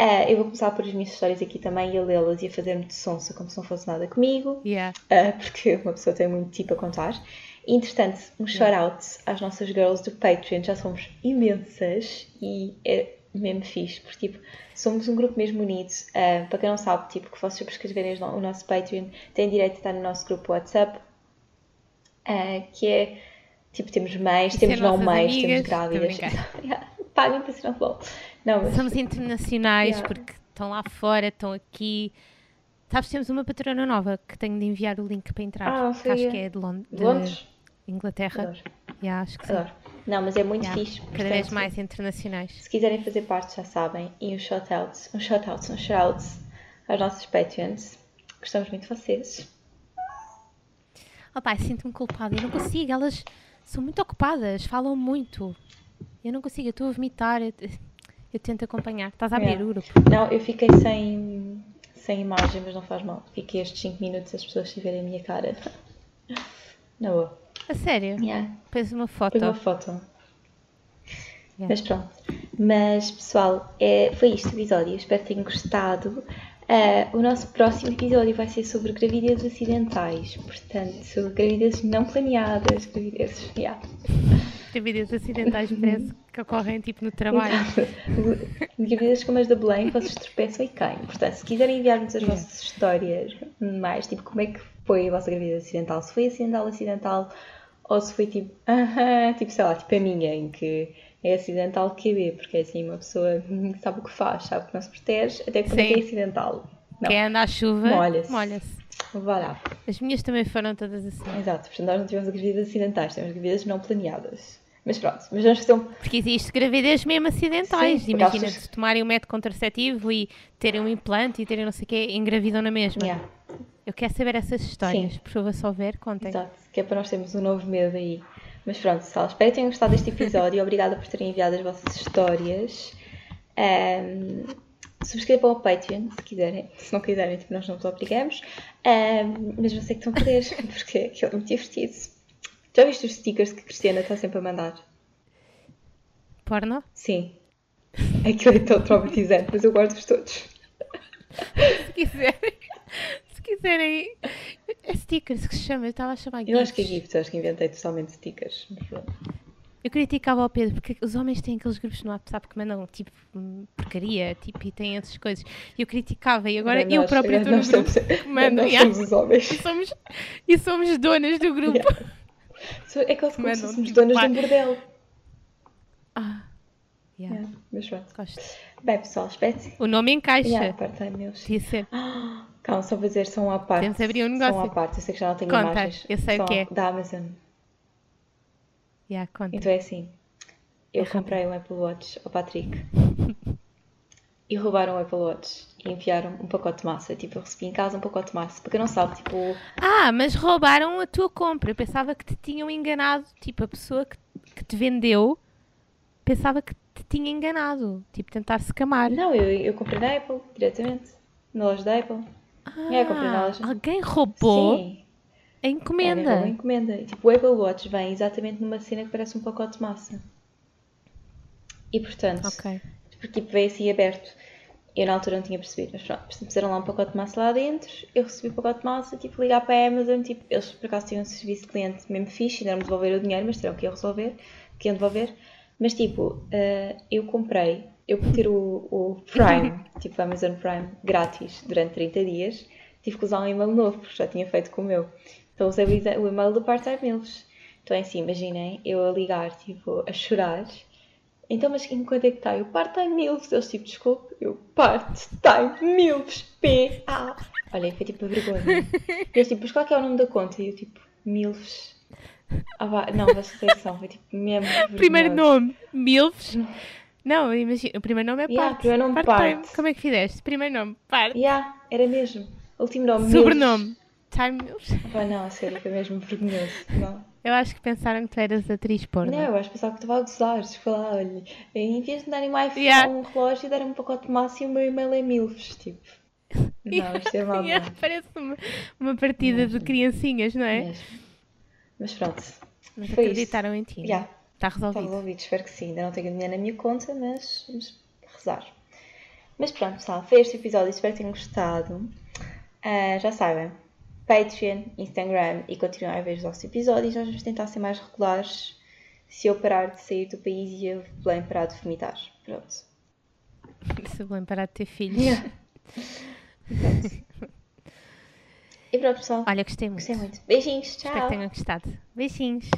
[0.00, 2.50] Eh, eu vou começar por as minhas histórias aqui também e a lê-las e a
[2.50, 4.62] fazer-me de sonsa como se não fosse nada comigo.
[4.64, 4.94] Yeah.
[5.12, 7.22] Uh, porque uma pessoa tem muito tipo a contar.
[7.68, 14.00] Entretanto, um shout-out às nossas girls do Patreon, já somos imensas e é mesmo fixe,
[14.00, 14.42] porque tipo,
[14.74, 15.90] somos um grupo mesmo unido.
[15.90, 19.76] Uh, para quem não sabe, tipo, que vocês subscreverem o nosso Patreon têm direito a
[19.76, 20.98] estar no nosso grupo WhatsApp,
[22.26, 23.18] uh, que é
[23.70, 25.42] tipo, temos mães, temos não mães, amigas.
[25.42, 26.18] temos grávidas.
[27.14, 27.98] Paguem para ser não.
[28.44, 30.08] Não, mas Somos internacionais Yeah.
[30.08, 32.12] porque estão lá fora, estão aqui.
[32.88, 35.68] Sabes, temos uma patrona nova que tenho de enviar o link para entrar.
[35.68, 37.46] Ah, que acho que é de, Lond de Londres?
[37.86, 38.42] Inglaterra.
[38.42, 38.58] Adoro,
[39.02, 39.52] Yeah, acho que sim.
[39.52, 39.70] adoro.
[40.06, 41.00] Não, mas é muito Yeah, fixe.
[41.00, 42.50] Cada vez portanto, mais internacionais.
[42.52, 44.12] Se quiserem fazer parte, já sabem.
[44.20, 46.24] E um shout-out, um shout-out, um shout-out
[46.88, 47.98] aos nossos Patreons.
[48.40, 49.48] Gostamos muito de vocês.
[51.34, 52.34] Oh pai, sinto-me culpada.
[52.36, 52.90] Eu não consigo.
[52.90, 53.24] Elas
[53.64, 55.54] são muito ocupadas, falam muito.
[56.24, 57.40] Eu não consigo, eu estou a vomitar.
[57.40, 57.52] Eu,
[58.32, 59.08] eu tento acompanhar.
[59.08, 59.64] Estás a abrir Yeah.
[59.64, 60.10] o grupo?
[60.10, 61.62] Não, eu fiquei sem,
[61.94, 63.24] sem imagem, mas não faz mal.
[63.34, 65.56] Fiquei estes 5 minutos as pessoas se verem a minha cara.
[67.00, 67.38] Na boa.
[67.68, 68.16] A sério?
[68.22, 68.50] Yeah.
[68.70, 69.38] Pões uma foto.
[69.38, 70.00] Foi uma foto.
[71.58, 71.68] Yeah.
[71.68, 72.08] Mas pronto.
[72.58, 74.94] Mas pessoal, é, foi isto o episódio.
[74.96, 76.22] Espero que tenham gostado.
[76.68, 80.36] Ah, o nosso próximo episódio vai ser sobre gravidezes acidentais.
[80.36, 82.86] Portanto, sobre gravidezes não planeadas.
[82.86, 83.50] Gravidezes.
[83.56, 83.80] Yeah.
[84.72, 87.54] Gravidezes acidentais parece que ocorrem tipo no trabalho.
[88.78, 90.98] Gravidezes como as da Belém, que vocês tropeçam e caem.
[90.98, 95.30] Portanto, se quiserem enviar-nos as vossas histórias mais, tipo, como é que foi a vossa
[95.30, 96.02] gravidez acidental?
[96.02, 97.28] Se foi acidental, acidental,
[97.88, 98.54] ou se foi tipo,
[99.38, 102.96] tipo, sei lá, tipo a minha, em que é acidental QB, porque é assim, uma
[102.98, 103.42] pessoa
[103.82, 106.70] sabe o que faz, sabe que não se protege, até quando é que é acidental.
[107.00, 108.30] Não, Quem anda à chuva, Molha-se.
[108.30, 108.79] molha-se.
[109.14, 109.60] Vá lá.
[109.88, 111.38] As minhas também foram todas assim.
[111.38, 114.60] Exato, portanto, nós não tivemos gravidezes acidentais, temos gravidezes não planeadas.
[114.84, 118.08] Mas pronto, mas vamos fazer um Porque existe gravidez mesmo acidentais.
[118.08, 120.28] Imagina achas- de tomarem um método contraceptivo e
[120.58, 123.02] terem um implante e terem não sei o quê, engravidam na mesma.
[123.02, 123.22] Yeah,
[123.84, 125.12] Eu quero saber essas histórias.
[125.14, 125.18] Sim.
[125.18, 126.28] Por favor, se houver, contem.
[126.30, 128.22] exato, que é para nós termos um novo medo aí.
[128.64, 131.96] Mas pronto, pessoal, espero que tenham gostado deste episódio obrigada por terem enviado as vossas
[131.96, 132.94] histórias.
[133.56, 134.44] Ahm,
[135.04, 138.42] subscrevam o Patreon se quiserem, se não quiserem, tipo, nós não vos obrigamos.
[138.84, 141.92] Ahm, mas eu sei que estão a querer, porque aquilo é muito divertido.
[142.76, 144.74] Já viste os stickers que a Cristiana está sempre a mandar?
[146.44, 146.82] Porno?
[146.94, 147.32] Sim.
[148.28, 150.32] Aquilo é tão traumatizante, mas eu guardo-os todos.
[151.86, 152.52] Se quiserem.
[153.34, 154.16] Se quiserem.
[154.82, 155.86] É stickers que se chama.
[155.86, 157.14] Eu estava a chamar Eu acho que é GIFs.
[157.16, 158.66] acho que inventei totalmente stickers.
[158.70, 159.12] mas pronto.
[159.82, 163.10] Eu criticava ao Pedro porque os homens têm aqueles grupos no WhatsApp que mandam tipo
[163.76, 165.44] porcaria tipo, e têm essas coisas.
[165.78, 168.62] Eu criticava e agora eu nós- própria estou no nós grupo somos- que manda.
[168.62, 169.50] Nós somos os homens.
[169.50, 169.94] E, somos,
[170.48, 171.78] e somos donas do grupo.
[171.78, 173.12] Yeah.
[173.12, 174.76] É quase como se fôssemos tipo, donas de um bordel.
[176.14, 176.42] Ah,
[177.18, 178.14] yeah, Yeah, mas pronto.
[178.16, 178.40] gosto.
[178.82, 180.48] Bem, pessoal, que O nome encaixa.
[180.48, 181.40] yeah, part-time meus.
[181.42, 181.86] Podia ser.
[181.92, 183.82] Ah, Calma, só vou dizer, são à parte.
[183.84, 184.70] Temos abrir um São à negócio.
[184.74, 186.06] parte, eu sei que já não tenho Conta, imagens.
[186.08, 186.66] eu sei o São que é.
[186.70, 187.22] Da Amazon.
[189.10, 189.56] Yeah, conta.
[189.56, 190.08] Então é assim.
[190.92, 191.12] Eu É rápido.
[191.12, 192.86] comprei um Apple Watch ao Patrick.
[194.48, 195.68] E roubaram o Apple Watch.
[195.84, 197.14] E enviaram um pacote de massa.
[197.14, 198.60] Tipo, eu recebi em casa um pacote de massa.
[198.60, 199.36] Para quem não sabe, tipo...
[199.80, 201.70] Ah, mas roubaram a tua compra.
[201.70, 203.24] Eu pensava que te tinham enganado.
[203.40, 204.16] Tipo, a pessoa que,
[204.56, 205.38] que te vendeu
[206.24, 208.04] pensava que te tinha enganado.
[208.12, 209.08] Tipo, tentar-se camar.
[209.08, 211.12] Não, eu, eu comprei na Apple, diretamente.
[211.54, 212.24] Na loja da Apple.
[212.64, 213.64] Ah, É, comprei na loja.
[213.64, 214.99] alguém roubou Sim.
[215.62, 216.30] A encomenda.
[216.30, 216.94] Era uma encomenda.
[216.94, 220.20] E, tipo, o Apple Watch vem exatamente numa cena que parece um pacote de massa.
[221.92, 222.80] E portanto, Ok.
[223.10, 224.30] porque tipo, veio assim aberto.
[224.96, 227.52] Eu na altura não tinha percebido, mas pronto, puseram lá um pacote de massa lá
[227.52, 230.86] dentro, eu recebi o pacote de massa, tipo, ligar para a Amazon, tipo, eles por
[230.86, 233.58] acaso tinham um serviço de cliente mesmo fixe, ainda não me devolveram o dinheiro, mas
[233.58, 234.34] terão que ir resolver,
[234.78, 235.32] que iam devolver.
[235.78, 241.62] Mas tipo, eh, eu comprei, eu por ter o, o Prime, tipo, Amazon Prime, grátis,
[241.66, 242.68] durante 30 dias,
[243.02, 245.08] tive que usar um e-mail novo, porque já tinha feito com o meu.
[245.68, 247.44] Usei o exa- o e-mail do Part-Time Mills.
[247.82, 250.64] Então é assim, imaginem, eu a ligar, tipo, a chorar,
[251.48, 252.56] então, mas em quanto é que está?
[252.56, 253.50] Eu part-time milfs.
[253.50, 256.42] Eles tipo, desculpe, eu part-time milfs.
[256.60, 257.36] P-A.
[257.72, 258.86] Olha, foi tipo a vergonha.
[259.34, 260.62] Eles tipo, mas qual que é o nome da conta?
[260.62, 261.96] E eu tipo, milfs.
[262.78, 264.68] Ah, vá, não, ser atenção, foi tipo mesmo.
[264.96, 266.56] Primeiro nome, Milfs.
[267.24, 268.80] Não, imagina, o primeiro nome é Yeah, Parte.
[268.80, 269.22] primeiro nome.
[269.24, 269.74] Parte.
[269.76, 270.42] Como é que fizeste?
[270.42, 271.38] Primeiro nome, Parte.
[271.38, 272.48] Yeah, era mesmo.
[272.78, 273.99] Último nome, Sobrenome, Milfs.
[274.52, 274.92] Milfs.
[274.92, 276.72] Ah, pá, não, a sério, foi mesmo vergonhoso.
[276.90, 277.24] Não.
[277.42, 279.32] Eu acho que pensaram que tu eras atriz porno.
[279.32, 280.62] Não, eu acho que pensava que estava a gozar.
[280.86, 281.42] Lá, olha.
[281.74, 283.08] Em vez de darem um iPhone, Yeah.
[283.08, 285.74] um relógio, deram um pacote de massa e o meu e-mail é milfs.
[285.76, 285.98] Tipo,
[286.84, 287.64] não, isto é mal.
[287.64, 288.56] Yeah, parece uma,
[288.98, 290.80] uma partida de criancinhas, não é?
[290.84, 291.04] Mesmo.
[291.98, 292.42] Mas pronto.
[292.96, 294.06] Mas Foi acreditaram em ti.
[294.06, 294.20] Já,
[294.54, 295.02] Está está resolvido.
[295.04, 295.38] resolvido.
[295.38, 295.88] Espero que sim.
[295.90, 297.98] Ainda não tenho dinheiro na minha conta, mas vamos
[298.36, 298.66] rezar.
[299.58, 300.22] Mas pronto, pessoal.
[300.24, 300.90] Foi este episódio.
[300.90, 302.06] Espero que tenham gostado.
[302.82, 303.70] Ah, já sabem.
[304.30, 307.16] Patreon, Instagram e continuem a ver os nossos episódios.
[307.16, 308.78] Nós vamos tentar ser mais regulares.
[309.28, 312.16] Se eu parar de sair do país e eu bem parar de vomitar.
[312.44, 312.72] Pronto.
[314.06, 315.24] Se bem parar de ter filhos.
[318.92, 319.44] E pronto, pessoal.
[319.46, 320.00] Olha, gostei muito.
[320.00, 320.40] Gostei muito.
[320.46, 320.88] Beijinhos.
[320.88, 321.28] Espero Tchau.
[321.28, 321.98] que tenham gostado.
[322.14, 322.70] Beijinhos.